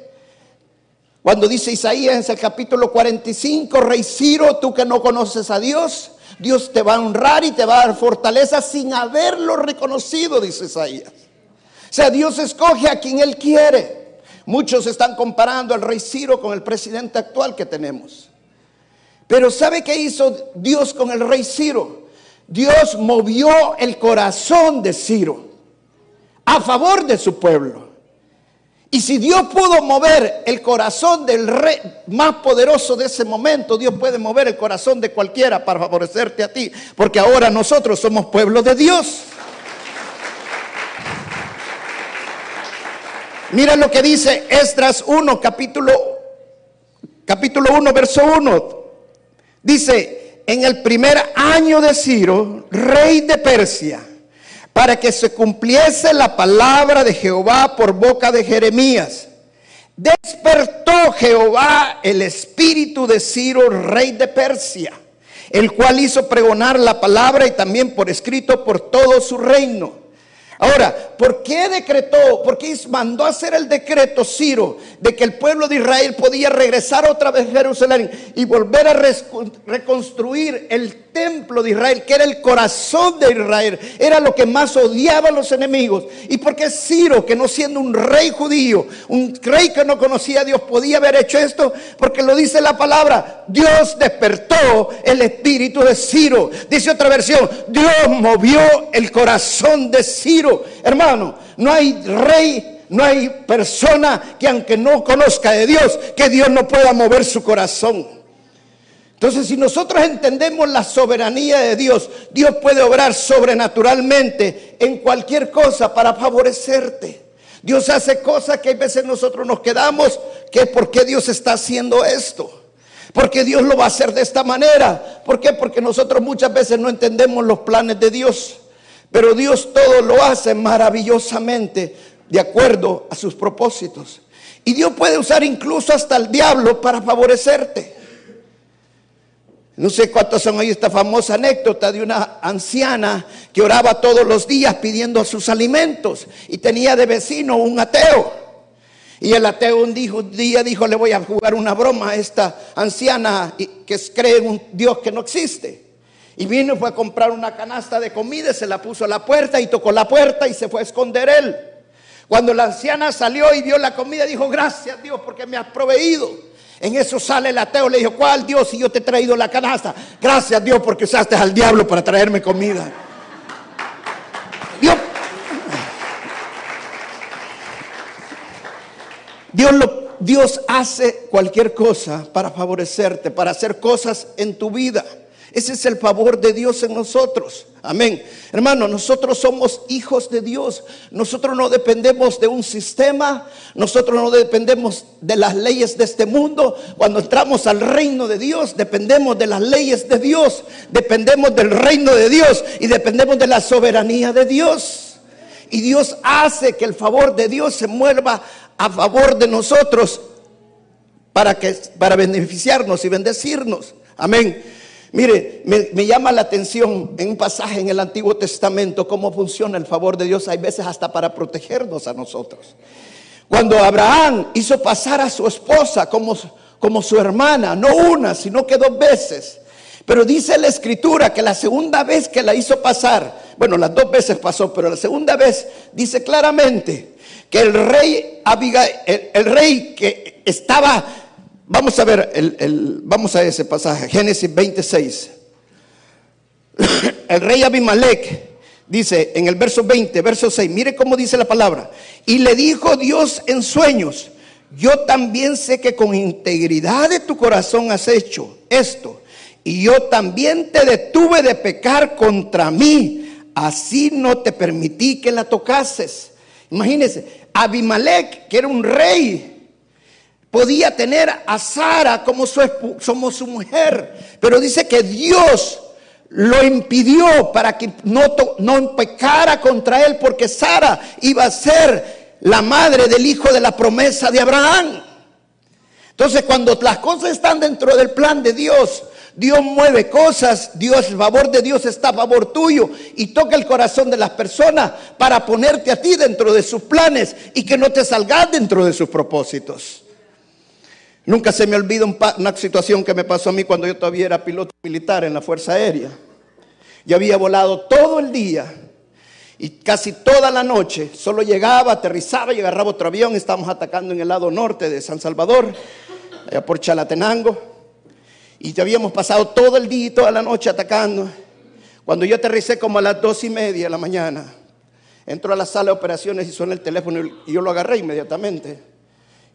Cuando 1.23 1.47
dice 1.47 1.71
Isaías 1.71 2.25
en 2.29 2.35
el 2.35 2.39
capítulo 2.41 2.91
45, 2.91 3.79
Rey 3.81 4.03
Ciro, 4.03 4.57
tú 4.57 4.73
que 4.73 4.85
no 4.85 5.01
conoces 5.01 5.51
a 5.51 5.59
Dios, 5.59 6.11
Dios 6.39 6.71
te 6.73 6.81
va 6.81 6.95
a 6.95 6.99
honrar 6.99 7.43
y 7.43 7.51
te 7.51 7.65
va 7.65 7.81
a 7.81 7.87
dar 7.87 7.95
fortaleza 7.95 8.61
sin 8.61 8.93
haberlo 8.93 9.55
reconocido, 9.57 10.41
dice 10.41 10.65
Isaías. 10.65 11.11
O 11.11 11.93
sea, 11.93 12.09
Dios 12.09 12.39
escoge 12.39 12.89
a 12.89 12.99
quien 12.99 13.19
Él 13.19 13.37
quiere. 13.37 14.19
Muchos 14.45 14.87
están 14.87 15.15
comparando 15.15 15.75
al 15.75 15.81
rey 15.81 15.99
Ciro 15.99 16.41
con 16.41 16.53
el 16.53 16.63
presidente 16.63 17.19
actual 17.19 17.55
que 17.55 17.65
tenemos. 17.65 18.29
Pero 19.27 19.51
¿sabe 19.51 19.83
qué 19.83 19.95
hizo 19.95 20.51
Dios 20.55 20.93
con 20.93 21.11
el 21.11 21.19
rey 21.19 21.43
Ciro? 21.43 22.07
Dios 22.47 22.97
movió 22.97 23.77
el 23.77 23.97
corazón 23.99 24.81
de 24.81 24.93
Ciro 24.93 25.51
a 26.43 26.59
favor 26.59 27.05
de 27.05 27.17
su 27.17 27.39
pueblo. 27.39 27.90
Y 28.93 28.99
si 28.99 29.17
Dios 29.17 29.43
pudo 29.43 29.81
mover 29.81 30.43
el 30.45 30.61
corazón 30.61 31.25
del 31.25 31.47
rey 31.47 31.77
más 32.07 32.35
poderoso 32.35 32.97
de 32.97 33.05
ese 33.05 33.23
momento, 33.23 33.77
Dios 33.77 33.93
puede 33.97 34.17
mover 34.17 34.49
el 34.49 34.57
corazón 34.57 34.99
de 34.99 35.11
cualquiera 35.11 35.63
para 35.63 35.79
favorecerte 35.79 36.43
a 36.43 36.51
ti. 36.51 36.69
Porque 36.93 37.17
ahora 37.17 37.49
nosotros 37.49 37.97
somos 38.01 38.25
pueblo 38.25 38.61
de 38.61 38.75
Dios. 38.75 39.21
Mira 43.53 43.77
lo 43.77 43.89
que 43.89 44.01
dice 44.01 44.45
Esdras 44.49 45.05
1, 45.07 45.39
capítulo, 45.39 45.93
capítulo 47.23 47.73
1, 47.77 47.93
verso 47.93 48.25
1. 48.25 48.81
Dice, 49.63 50.43
en 50.45 50.65
el 50.65 50.81
primer 50.81 51.31
año 51.35 51.79
de 51.79 51.93
Ciro, 51.93 52.65
rey 52.71 53.21
de 53.21 53.37
Persia, 53.37 54.01
para 54.73 54.99
que 54.99 55.11
se 55.11 55.31
cumpliese 55.31 56.13
la 56.13 56.35
palabra 56.35 57.03
de 57.03 57.13
Jehová 57.13 57.75
por 57.75 57.93
boca 57.93 58.31
de 58.31 58.43
Jeremías. 58.43 59.27
Despertó 59.95 61.11
Jehová 61.13 61.99
el 62.03 62.21
espíritu 62.21 63.05
de 63.05 63.19
Ciro, 63.19 63.69
rey 63.69 64.13
de 64.13 64.27
Persia, 64.27 64.93
el 65.49 65.73
cual 65.73 65.99
hizo 65.99 66.27
pregonar 66.27 66.79
la 66.79 66.99
palabra 66.99 67.45
y 67.45 67.51
también 67.51 67.93
por 67.93 68.09
escrito 68.09 68.63
por 68.63 68.79
todo 68.79 69.21
su 69.21 69.37
reino 69.37 70.00
Ahora, 70.61 70.95
¿por 71.17 71.41
qué 71.41 71.69
decretó, 71.69 72.43
por 72.43 72.55
qué 72.55 72.79
mandó 72.87 73.25
hacer 73.25 73.55
el 73.55 73.67
decreto 73.67 74.23
Ciro 74.23 74.77
de 74.99 75.15
que 75.15 75.23
el 75.23 75.33
pueblo 75.33 75.67
de 75.67 75.77
Israel 75.77 76.13
podía 76.13 76.51
regresar 76.51 77.09
otra 77.09 77.31
vez 77.31 77.47
a 77.47 77.51
Jerusalén 77.51 78.11
y 78.35 78.45
volver 78.45 78.87
a 78.87 78.93
reconstruir 79.65 80.67
el 80.69 81.01
templo 81.11 81.63
de 81.63 81.71
Israel, 81.71 82.03
que 82.03 82.13
era 82.13 82.23
el 82.23 82.41
corazón 82.41 83.19
de 83.19 83.31
Israel, 83.31 83.79
era 83.97 84.19
lo 84.19 84.33
que 84.35 84.45
más 84.45 84.77
odiaban 84.77 85.33
los 85.35 85.51
enemigos? 85.51 86.05
¿Y 86.29 86.37
por 86.37 86.55
qué 86.55 86.69
Ciro, 86.69 87.25
que 87.25 87.35
no 87.35 87.47
siendo 87.47 87.79
un 87.79 87.93
rey 87.93 88.29
judío, 88.29 88.87
un 89.09 89.33
rey 89.41 89.69
que 89.69 89.83
no 89.83 89.97
conocía 89.97 90.41
a 90.41 90.45
Dios, 90.45 90.61
podía 90.61 90.97
haber 90.97 91.15
hecho 91.15 91.39
esto? 91.39 91.73
Porque 91.97 92.21
lo 92.21 92.35
dice 92.35 92.61
la 92.61 92.77
palabra, 92.77 93.45
Dios 93.47 93.97
despertó 93.97 94.89
el 95.03 95.21
espíritu 95.21 95.81
de 95.81 95.95
Ciro. 95.95 96.49
Dice 96.69 96.91
otra 96.91 97.09
versión, 97.09 97.49
Dios 97.67 97.91
movió 98.09 98.61
el 98.93 99.11
corazón 99.11 99.89
de 99.89 100.03
Ciro 100.03 100.50
Hermano, 100.83 101.35
no 101.57 101.71
hay 101.71 102.01
rey, 102.03 102.81
no 102.89 103.03
hay 103.03 103.29
persona 103.47 104.35
que 104.39 104.47
aunque 104.47 104.77
no 104.77 105.03
conozca 105.03 105.51
de 105.51 105.67
Dios, 105.67 105.99
que 106.15 106.29
Dios 106.29 106.49
no 106.49 106.67
pueda 106.67 106.93
mover 106.93 107.23
su 107.23 107.43
corazón. 107.43 108.21
Entonces, 109.21 109.47
si 109.47 109.55
nosotros 109.55 110.03
entendemos 110.03 110.67
la 110.67 110.83
soberanía 110.83 111.59
de 111.59 111.75
Dios, 111.75 112.09
Dios 112.31 112.55
puede 112.59 112.81
obrar 112.81 113.13
sobrenaturalmente 113.13 114.77
en 114.79 114.97
cualquier 114.97 115.51
cosa 115.51 115.93
para 115.93 116.15
favorecerte. 116.15 117.21
Dios 117.61 117.87
hace 117.89 118.21
cosas 118.21 118.59
que 118.61 118.71
a 118.71 118.73
veces 118.73 119.05
nosotros 119.05 119.45
nos 119.45 119.59
quedamos, 119.59 120.19
que 120.51 120.65
por 120.65 120.89
qué 120.89 121.05
Dios 121.05 121.29
está 121.29 121.53
haciendo 121.53 122.03
esto. 122.03 122.61
Porque 123.13 123.43
Dios 123.43 123.61
lo 123.61 123.77
va 123.77 123.83
a 123.83 123.87
hacer 123.87 124.11
de 124.11 124.21
esta 124.21 124.43
manera. 124.43 125.21
¿Por 125.23 125.39
qué? 125.39 125.53
Porque 125.53 125.81
nosotros 125.81 126.21
muchas 126.21 126.51
veces 126.51 126.79
no 126.79 126.89
entendemos 126.89 127.45
los 127.45 127.59
planes 127.59 127.99
de 127.99 128.09
Dios. 128.09 128.60
Pero 129.11 129.33
Dios 129.33 129.73
todo 129.73 130.01
lo 130.01 130.23
hace 130.23 130.53
maravillosamente 130.53 131.95
de 132.29 132.39
acuerdo 132.39 133.07
a 133.09 133.15
sus 133.15 133.35
propósitos. 133.35 134.21
Y 134.63 134.73
Dios 134.73 134.93
puede 134.97 135.17
usar 135.17 135.43
incluso 135.43 135.93
hasta 135.93 136.15
el 136.15 136.31
diablo 136.31 136.79
para 136.79 137.01
favorecerte. 137.01 137.95
No 139.75 139.89
sé 139.89 140.11
cuántos 140.11 140.45
han 140.47 140.57
oído 140.57 140.73
esta 140.73 140.89
famosa 140.89 141.33
anécdota 141.33 141.91
de 141.91 142.03
una 142.03 142.39
anciana 142.41 143.25
que 143.51 143.61
oraba 143.61 143.99
todos 143.99 144.25
los 144.25 144.47
días 144.47 144.75
pidiendo 144.75 145.25
sus 145.25 145.49
alimentos 145.49 146.27
y 146.47 146.59
tenía 146.59 146.95
de 146.95 147.05
vecino 147.05 147.57
un 147.57 147.79
ateo. 147.79 148.31
Y 149.19 149.33
el 149.33 149.45
ateo 149.45 149.83
un 149.83 149.93
día 149.93 150.63
dijo, 150.63 150.87
le 150.87 150.95
voy 150.95 151.11
a 151.11 151.19
jugar 151.23 151.53
una 151.53 151.73
broma 151.73 152.11
a 152.11 152.15
esta 152.15 152.59
anciana 152.75 153.55
que 153.57 153.99
cree 154.13 154.37
en 154.37 154.47
un 154.47 154.61
Dios 154.71 154.99
que 154.99 155.11
no 155.11 155.21
existe. 155.21 155.90
Y 156.41 156.47
vino 156.47 156.73
y 156.73 156.77
fue 156.79 156.89
a 156.89 156.95
comprar 156.95 157.29
una 157.29 157.55
canasta 157.55 157.99
de 157.99 158.11
comida, 158.11 158.51
se 158.51 158.65
la 158.65 158.81
puso 158.81 159.05
a 159.05 159.07
la 159.07 159.23
puerta 159.23 159.61
y 159.61 159.67
tocó 159.67 159.91
la 159.91 160.07
puerta 160.07 160.47
y 160.47 160.55
se 160.55 160.67
fue 160.67 160.79
a 160.79 160.83
esconder 160.83 161.29
él. 161.29 161.55
Cuando 162.27 162.51
la 162.51 162.63
anciana 162.63 163.11
salió 163.11 163.53
y 163.53 163.61
vio 163.61 163.77
la 163.77 163.93
comida, 163.93 164.25
dijo, 164.25 164.49
gracias 164.49 165.03
Dios 165.03 165.21
porque 165.23 165.45
me 165.45 165.55
has 165.55 165.67
proveído. 165.67 166.31
En 166.79 166.95
eso 166.95 167.19
sale 167.19 167.49
el 167.49 167.59
ateo, 167.59 167.87
le 167.87 167.99
dijo, 167.99 168.13
¿cuál 168.13 168.43
Dios 168.47 168.69
si 168.69 168.79
yo 168.79 168.89
te 168.89 168.97
he 168.97 169.01
traído 169.01 169.35
la 169.35 169.49
canasta? 169.49 169.93
Gracias 170.19 170.63
Dios 170.63 170.81
porque 170.83 171.03
usaste 171.03 171.35
al 171.35 171.53
diablo 171.53 171.87
para 171.87 172.03
traerme 172.03 172.41
comida. 172.41 172.91
Dios, 179.53 179.75
Dios, 180.19 180.61
hace 180.67 181.27
cualquier 181.29 181.75
cosa 181.75 182.25
para 182.33 182.49
favorecerte, 182.49 183.29
para 183.29 183.51
hacer 183.51 183.79
cosas 183.79 184.29
en 184.37 184.57
tu 184.57 184.71
vida. 184.71 185.05
Ese 185.51 185.73
es 185.73 185.85
el 185.85 185.97
favor 185.97 186.39
de 186.39 186.53
Dios 186.53 186.81
en 186.83 186.93
nosotros. 186.93 187.65
Amén. 187.81 188.23
Hermano, 188.53 188.87
nosotros 188.87 189.39
somos 189.39 189.81
hijos 189.89 190.29
de 190.29 190.39
Dios. 190.41 190.83
Nosotros 191.09 191.57
no 191.57 191.67
dependemos 191.67 192.39
de 192.39 192.47
un 192.47 192.63
sistema. 192.63 193.47
Nosotros 193.75 194.15
no 194.15 194.31
dependemos 194.31 195.05
de 195.19 195.35
las 195.35 195.53
leyes 195.55 195.97
de 195.97 196.05
este 196.05 196.25
mundo. 196.25 196.77
Cuando 196.97 197.19
entramos 197.19 197.67
al 197.67 197.81
reino 197.81 198.29
de 198.29 198.37
Dios, 198.37 198.77
dependemos 198.77 199.37
de 199.37 199.47
las 199.47 199.61
leyes 199.61 200.07
de 200.07 200.19
Dios. 200.19 200.63
Dependemos 200.89 201.53
del 201.53 201.71
reino 201.71 202.15
de 202.15 202.29
Dios 202.29 202.63
y 202.79 202.87
dependemos 202.87 203.37
de 203.37 203.47
la 203.47 203.59
soberanía 203.59 204.31
de 204.31 204.45
Dios. 204.45 205.17
Y 205.69 205.81
Dios 205.81 206.17
hace 206.23 206.77
que 206.77 206.85
el 206.85 206.93
favor 206.93 207.35
de 207.35 207.49
Dios 207.49 207.75
se 207.75 207.87
mueva 207.87 208.41
a 208.77 208.89
favor 208.89 209.37
de 209.37 209.47
nosotros 209.47 210.21
para 211.33 211.57
que 211.57 211.73
para 211.97 212.15
beneficiarnos 212.15 213.03
y 213.03 213.09
bendecirnos. 213.09 213.95
Amén. 214.17 214.80
Mire, 215.13 215.61
me, 215.65 216.05
llama 216.05 216.31
la 216.31 216.41
atención 216.41 217.11
en 217.17 217.29
un 217.29 217.35
pasaje 217.35 217.81
en 217.81 217.89
el 217.89 217.99
Antiguo 217.99 218.37
Testamento 218.37 219.07
cómo 219.07 219.31
funciona 219.33 219.77
el 219.77 219.85
favor 219.85 220.15
de 220.15 220.25
Dios, 220.25 220.47
hay 220.47 220.57
veces 220.57 220.85
hasta 220.85 221.11
para 221.11 221.35
protegernos 221.35 222.07
a 222.07 222.13
nosotros. 222.13 222.75
Cuando 223.49 223.77
Abraham 223.77 224.47
hizo 224.53 224.81
pasar 224.81 225.19
a 225.19 225.29
su 225.29 225.45
esposa 225.45 226.09
como, 226.09 226.37
como 226.79 227.01
su 227.01 227.19
hermana, 227.19 227.75
no 227.75 227.93
una, 227.93 228.33
sino 228.33 228.65
que 228.65 228.77
dos 228.77 228.97
veces. 228.97 229.59
Pero 230.05 230.23
dice 230.23 230.57
la 230.57 230.67
escritura 230.67 231.33
que 231.33 231.41
la 231.41 231.53
segunda 231.53 232.05
vez 232.05 232.29
que 232.29 232.41
la 232.41 232.55
hizo 232.55 232.81
pasar, 232.81 233.37
bueno, 233.57 233.77
las 233.77 233.93
dos 233.93 234.09
veces 234.09 234.37
pasó, 234.37 234.73
pero 234.73 234.89
la 234.89 234.95
segunda 234.95 235.35
vez 235.35 235.67
dice 235.91 236.23
claramente 236.23 237.15
que 237.49 237.59
el 237.59 237.73
rey 237.73 238.41
Abigail, 238.45 238.91
el 239.05 239.45
rey 239.45 239.93
que 239.93 240.41
estaba 240.45 241.03
Vamos 241.73 241.97
a 241.99 242.03
ver, 242.03 242.29
el, 242.35 242.99
vamos 243.01 243.33
a 243.33 243.43
ese 243.43 243.63
pasaje, 243.63 244.09
Génesis 244.09 244.53
26. 244.53 245.31
El 247.29 247.39
rey 247.39 247.63
Abimelech 247.63 248.49
dice 248.89 249.31
en 249.35 249.47
el 249.47 249.55
verso 249.55 249.81
20, 249.81 250.21
verso 250.21 250.51
6, 250.51 250.69
mire 250.69 250.93
cómo 250.93 251.15
dice 251.15 251.37
la 251.37 251.45
palabra. 251.45 251.89
Y 252.25 252.39
le 252.39 252.55
dijo 252.55 252.97
Dios 252.97 253.41
en 253.47 253.63
sueños, 253.63 254.31
yo 254.77 255.05
también 255.05 255.55
sé 255.55 255.79
que 255.79 255.95
con 255.95 256.13
integridad 256.13 257.09
de 257.09 257.21
tu 257.21 257.37
corazón 257.37 257.89
has 257.89 258.05
hecho 258.09 258.57
esto. 258.69 259.21
Y 259.63 259.83
yo 259.83 260.09
también 260.09 260.73
te 260.73 260.83
detuve 260.83 261.41
de 261.41 261.55
pecar 261.55 262.17
contra 262.17 262.69
mí. 262.69 263.45
Así 263.55 264.09
no 264.11 264.39
te 264.39 264.51
permití 264.51 265.21
que 265.21 265.31
la 265.31 265.45
tocases. 265.45 266.31
Imagínense, 266.69 267.25
Abimelech, 267.53 268.49
que 268.49 268.57
era 268.57 268.67
un 268.67 268.83
rey, 268.83 269.50
podía 270.51 270.95
tener 270.95 271.31
a 271.45 271.57
Sara 271.57 272.23
como 272.23 272.45
su, 272.45 272.61
como 273.03 273.31
su 273.31 273.47
mujer, 273.47 274.37
pero 274.39 274.59
dice 274.59 274.87
que 274.87 275.01
Dios 275.01 275.79
lo 276.29 276.63
impidió 276.63 277.51
para 277.51 277.77
que 277.77 277.91
no, 278.03 278.21
no 278.59 278.95
pecara 278.95 279.59
contra 279.59 280.05
él, 280.05 280.17
porque 280.17 280.47
Sara 280.47 280.99
iba 281.21 281.45
a 281.45 281.51
ser 281.51 282.37
la 282.41 282.61
madre 282.61 283.07
del 283.07 283.25
hijo 283.25 283.51
de 283.51 283.61
la 283.61 283.75
promesa 283.75 284.29
de 284.29 284.41
Abraham. 284.41 285.03
Entonces, 286.11 286.43
cuando 286.43 286.77
las 286.81 286.99
cosas 286.99 287.31
están 287.31 287.59
dentro 287.59 287.95
del 287.95 288.11
plan 288.11 288.43
de 288.43 288.53
Dios, 288.53 289.03
Dios 289.35 289.61
mueve 289.61 290.09
cosas, 290.09 290.71
Dios, 290.77 291.07
el 291.07 291.17
favor 291.17 291.49
de 291.49 291.61
Dios 291.61 291.85
está 291.85 292.09
a 292.09 292.13
favor 292.13 292.51
tuyo 292.51 292.89
y 293.15 293.27
toca 293.27 293.55
el 293.55 293.65
corazón 293.65 294.09
de 294.09 294.17
las 294.17 294.31
personas 294.31 294.91
para 295.17 295.45
ponerte 295.45 295.91
a 295.91 296.01
ti 296.01 296.15
dentro 296.15 296.53
de 296.53 296.61
sus 296.61 296.83
planes 296.83 297.35
y 297.53 297.65
que 297.65 297.77
no 297.77 297.91
te 297.91 298.03
salgas 298.03 298.51
dentro 298.51 298.85
de 298.85 298.93
sus 298.93 299.09
propósitos. 299.09 300.03
Nunca 301.25 301.51
se 301.51 301.67
me 301.67 301.75
olvida 301.75 302.05
una 302.37 302.55
situación 302.55 303.03
que 303.03 303.13
me 303.13 303.23
pasó 303.23 303.51
a 303.51 303.53
mí 303.53 303.63
cuando 303.63 303.85
yo 303.85 303.95
todavía 303.95 304.25
era 304.25 304.43
piloto 304.43 304.71
militar 304.81 305.23
en 305.23 305.33
la 305.33 305.41
Fuerza 305.41 305.73
Aérea. 305.73 306.09
Yo 307.05 307.15
había 307.15 307.37
volado 307.37 307.81
todo 307.81 308.19
el 308.19 308.31
día 308.31 308.65
y 309.59 309.69
casi 309.69 310.13
toda 310.13 310.49
la 310.49 310.63
noche. 310.63 311.11
Solo 311.13 311.43
llegaba, 311.43 311.91
aterrizaba 311.91 312.53
y 312.53 312.59
agarraba 312.59 312.89
otro 312.89 313.07
avión. 313.07 313.35
Estábamos 313.35 313.69
atacando 313.69 314.13
en 314.13 314.21
el 314.21 314.27
lado 314.27 314.49
norte 314.49 314.89
de 314.89 314.99
San 314.99 315.19
Salvador, 315.19 315.71
allá 316.49 316.65
por 316.65 316.79
Chalatenango. 316.79 317.55
Y 318.57 318.73
ya 318.73 318.81
habíamos 318.81 319.11
pasado 319.11 319.47
todo 319.49 319.77
el 319.77 319.87
día 319.87 320.07
y 320.07 320.09
toda 320.09 320.31
la 320.31 320.41
noche 320.41 320.71
atacando. 320.71 321.29
Cuando 322.03 322.25
yo 322.25 322.35
aterricé 322.35 322.79
como 322.79 322.97
a 322.97 323.01
las 323.01 323.21
dos 323.21 323.43
y 323.43 323.49
media 323.51 323.83
de 323.83 323.89
la 323.91 323.99
mañana, 323.99 324.51
entró 325.27 325.53
a 325.53 325.55
la 325.55 325.67
sala 325.67 325.91
de 325.91 325.97
operaciones 325.97 326.47
y 326.47 326.51
suena 326.51 326.73
el 326.73 326.81
teléfono 326.81 327.21
y 327.45 327.53
yo 327.53 327.61
lo 327.61 327.69
agarré 327.69 327.97
inmediatamente. 327.97 328.90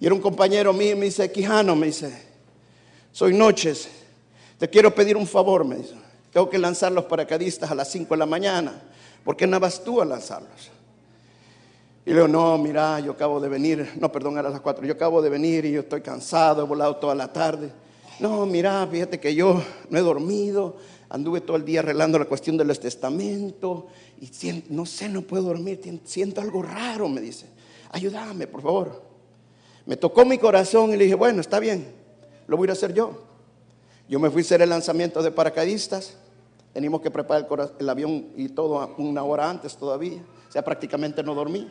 Y 0.00 0.06
era 0.06 0.14
un 0.14 0.20
compañero 0.20 0.72
mío 0.72 0.96
me 0.96 1.06
dice, 1.06 1.30
Quijano, 1.30 1.74
me 1.74 1.86
dice, 1.86 2.12
soy 3.12 3.32
Noches, 3.34 3.88
te 4.58 4.68
quiero 4.68 4.94
pedir 4.94 5.16
un 5.16 5.26
favor, 5.26 5.64
me 5.64 5.76
dice. 5.76 5.94
Tengo 6.32 6.50
que 6.50 6.58
lanzar 6.58 6.92
los 6.92 7.06
paracaidistas 7.06 7.70
a 7.70 7.74
las 7.74 7.90
5 7.90 8.12
de 8.12 8.18
la 8.18 8.26
mañana. 8.26 8.82
¿Por 9.24 9.36
qué 9.36 9.46
no 9.46 9.58
vas 9.58 9.82
tú 9.82 10.02
a 10.02 10.04
lanzarlos? 10.04 10.70
Y 12.04 12.10
le 12.10 12.16
digo, 12.16 12.28
no, 12.28 12.56
mira, 12.58 13.00
yo 13.00 13.12
acabo 13.12 13.40
de 13.40 13.48
venir, 13.48 13.94
no, 13.98 14.12
perdón, 14.12 14.38
era 14.38 14.50
las 14.50 14.60
4, 14.60 14.84
yo 14.86 14.92
acabo 14.92 15.20
de 15.20 15.30
venir 15.30 15.64
y 15.64 15.72
yo 15.72 15.80
estoy 15.80 16.02
cansado, 16.02 16.62
he 16.62 16.66
volado 16.66 16.96
toda 16.96 17.14
la 17.14 17.32
tarde. 17.32 17.72
No, 18.20 18.46
mira, 18.46 18.86
fíjate 18.86 19.18
que 19.18 19.34
yo 19.34 19.62
no 19.90 19.98
he 19.98 20.02
dormido, 20.02 20.76
anduve 21.08 21.40
todo 21.40 21.56
el 21.56 21.64
día 21.64 21.80
arreglando 21.80 22.18
la 22.18 22.26
cuestión 22.26 22.56
de 22.56 22.64
los 22.64 22.78
testamentos 22.78 23.84
y 24.20 24.26
siento, 24.26 24.68
no 24.70 24.86
sé, 24.86 25.08
no 25.08 25.22
puedo 25.22 25.44
dormir, 25.44 25.80
siento 26.04 26.40
algo 26.40 26.62
raro, 26.62 27.08
me 27.08 27.20
dice. 27.20 27.46
Ayúdame, 27.90 28.46
por 28.46 28.62
favor. 28.62 29.02
Me 29.86 29.96
tocó 29.96 30.24
mi 30.24 30.36
corazón 30.36 30.92
y 30.92 30.96
le 30.96 31.04
dije, 31.04 31.14
bueno, 31.14 31.40
está 31.40 31.60
bien, 31.60 31.94
lo 32.46 32.56
voy 32.56 32.68
a 32.68 32.72
hacer 32.72 32.92
yo. 32.92 33.22
Yo 34.08 34.20
me 34.20 34.30
fui 34.30 34.42
a 34.42 34.44
hacer 34.44 34.62
el 34.62 34.68
lanzamiento 34.68 35.22
de 35.22 35.30
paracaidistas, 35.30 36.16
teníamos 36.72 37.00
que 37.00 37.10
preparar 37.10 37.46
el, 37.50 37.70
el 37.78 37.88
avión 37.88 38.26
y 38.36 38.48
todo 38.48 38.94
una 38.98 39.22
hora 39.22 39.48
antes 39.48 39.76
todavía, 39.76 40.20
o 40.48 40.52
sea, 40.52 40.62
prácticamente 40.62 41.22
no 41.22 41.34
dormí. 41.34 41.70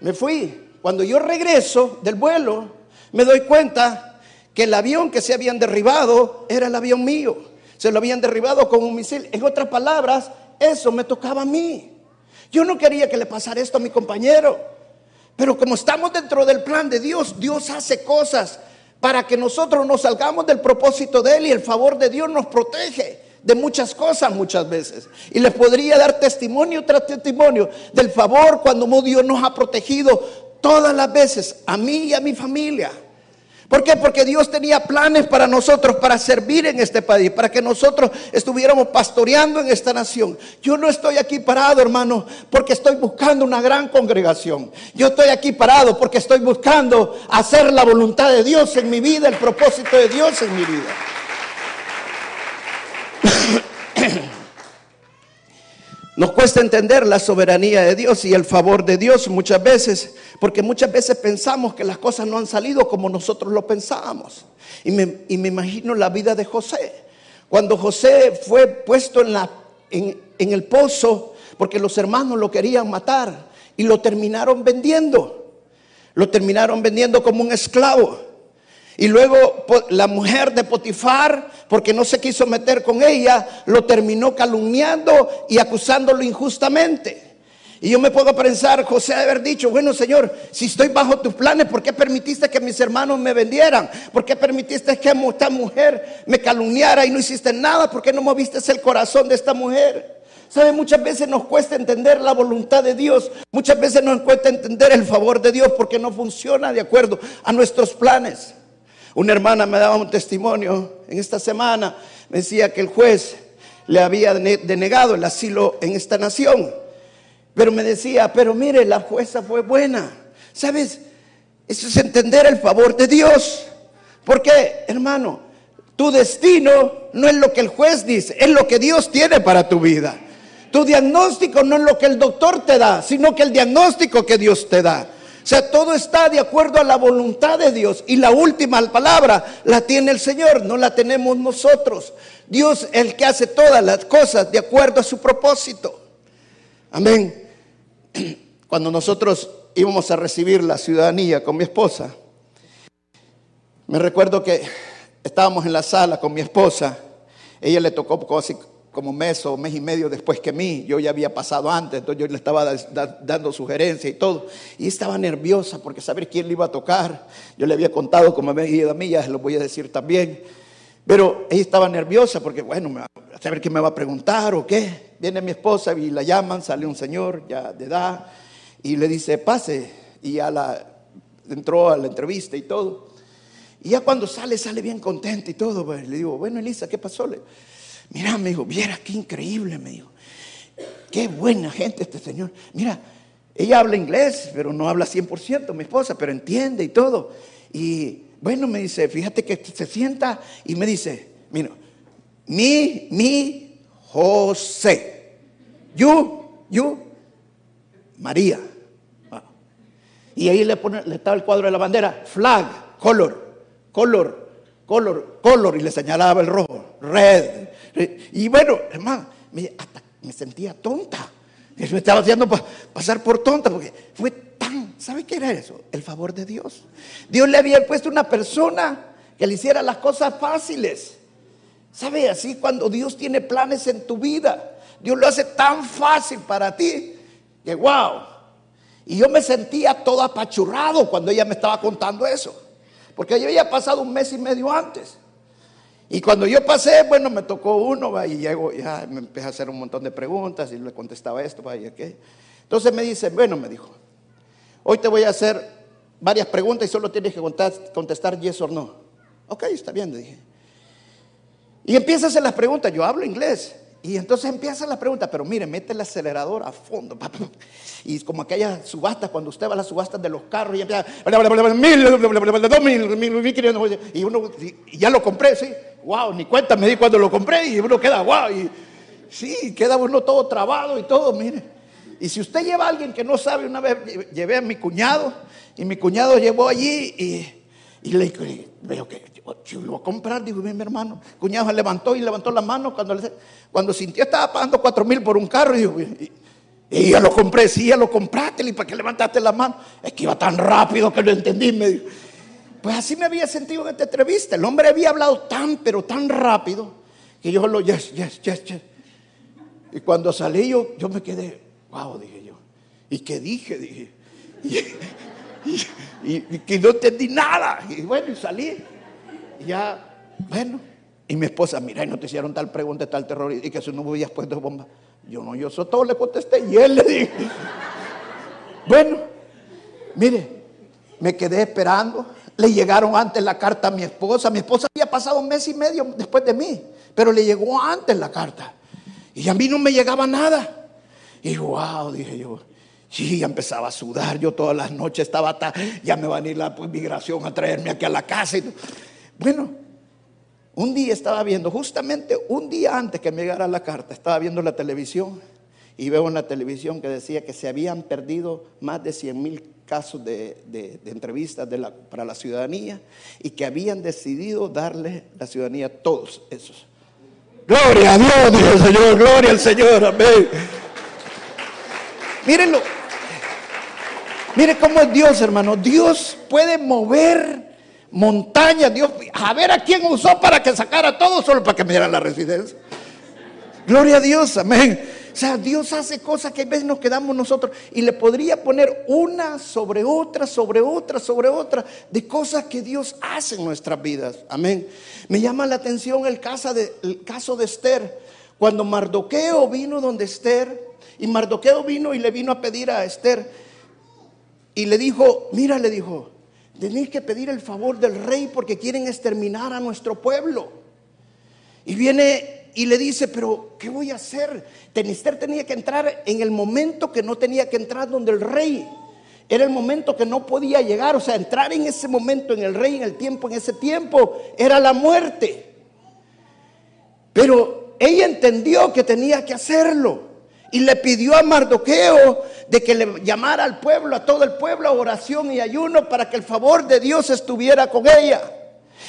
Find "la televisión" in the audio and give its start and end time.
354.60-355.40, 356.34-357.00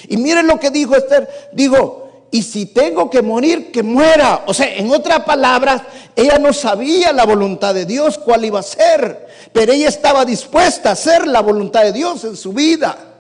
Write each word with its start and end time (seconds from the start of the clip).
Y 0.07 0.17
miren 0.17 0.47
lo 0.47 0.59
que 0.59 0.71
dijo 0.71 0.95
Esther. 0.95 1.29
Digo, 1.51 2.27
y 2.31 2.43
si 2.43 2.67
tengo 2.67 3.09
que 3.09 3.21
morir, 3.21 3.71
que 3.71 3.83
muera. 3.83 4.43
O 4.47 4.53
sea, 4.53 4.73
en 4.73 4.89
otras 4.89 5.19
palabras, 5.25 5.81
ella 6.15 6.39
no 6.39 6.53
sabía 6.53 7.11
la 7.11 7.25
voluntad 7.25 7.73
de 7.73 7.85
Dios, 7.85 8.17
cuál 8.17 8.45
iba 8.45 8.61
a 8.61 8.63
ser. 8.63 9.27
Pero 9.51 9.73
ella 9.73 9.89
estaba 9.89 10.23
dispuesta 10.23 10.89
a 10.89 10.93
hacer 10.93 11.27
la 11.27 11.41
voluntad 11.41 11.83
de 11.83 11.91
Dios 11.91 12.23
en 12.23 12.37
su 12.37 12.53
vida. 12.53 13.10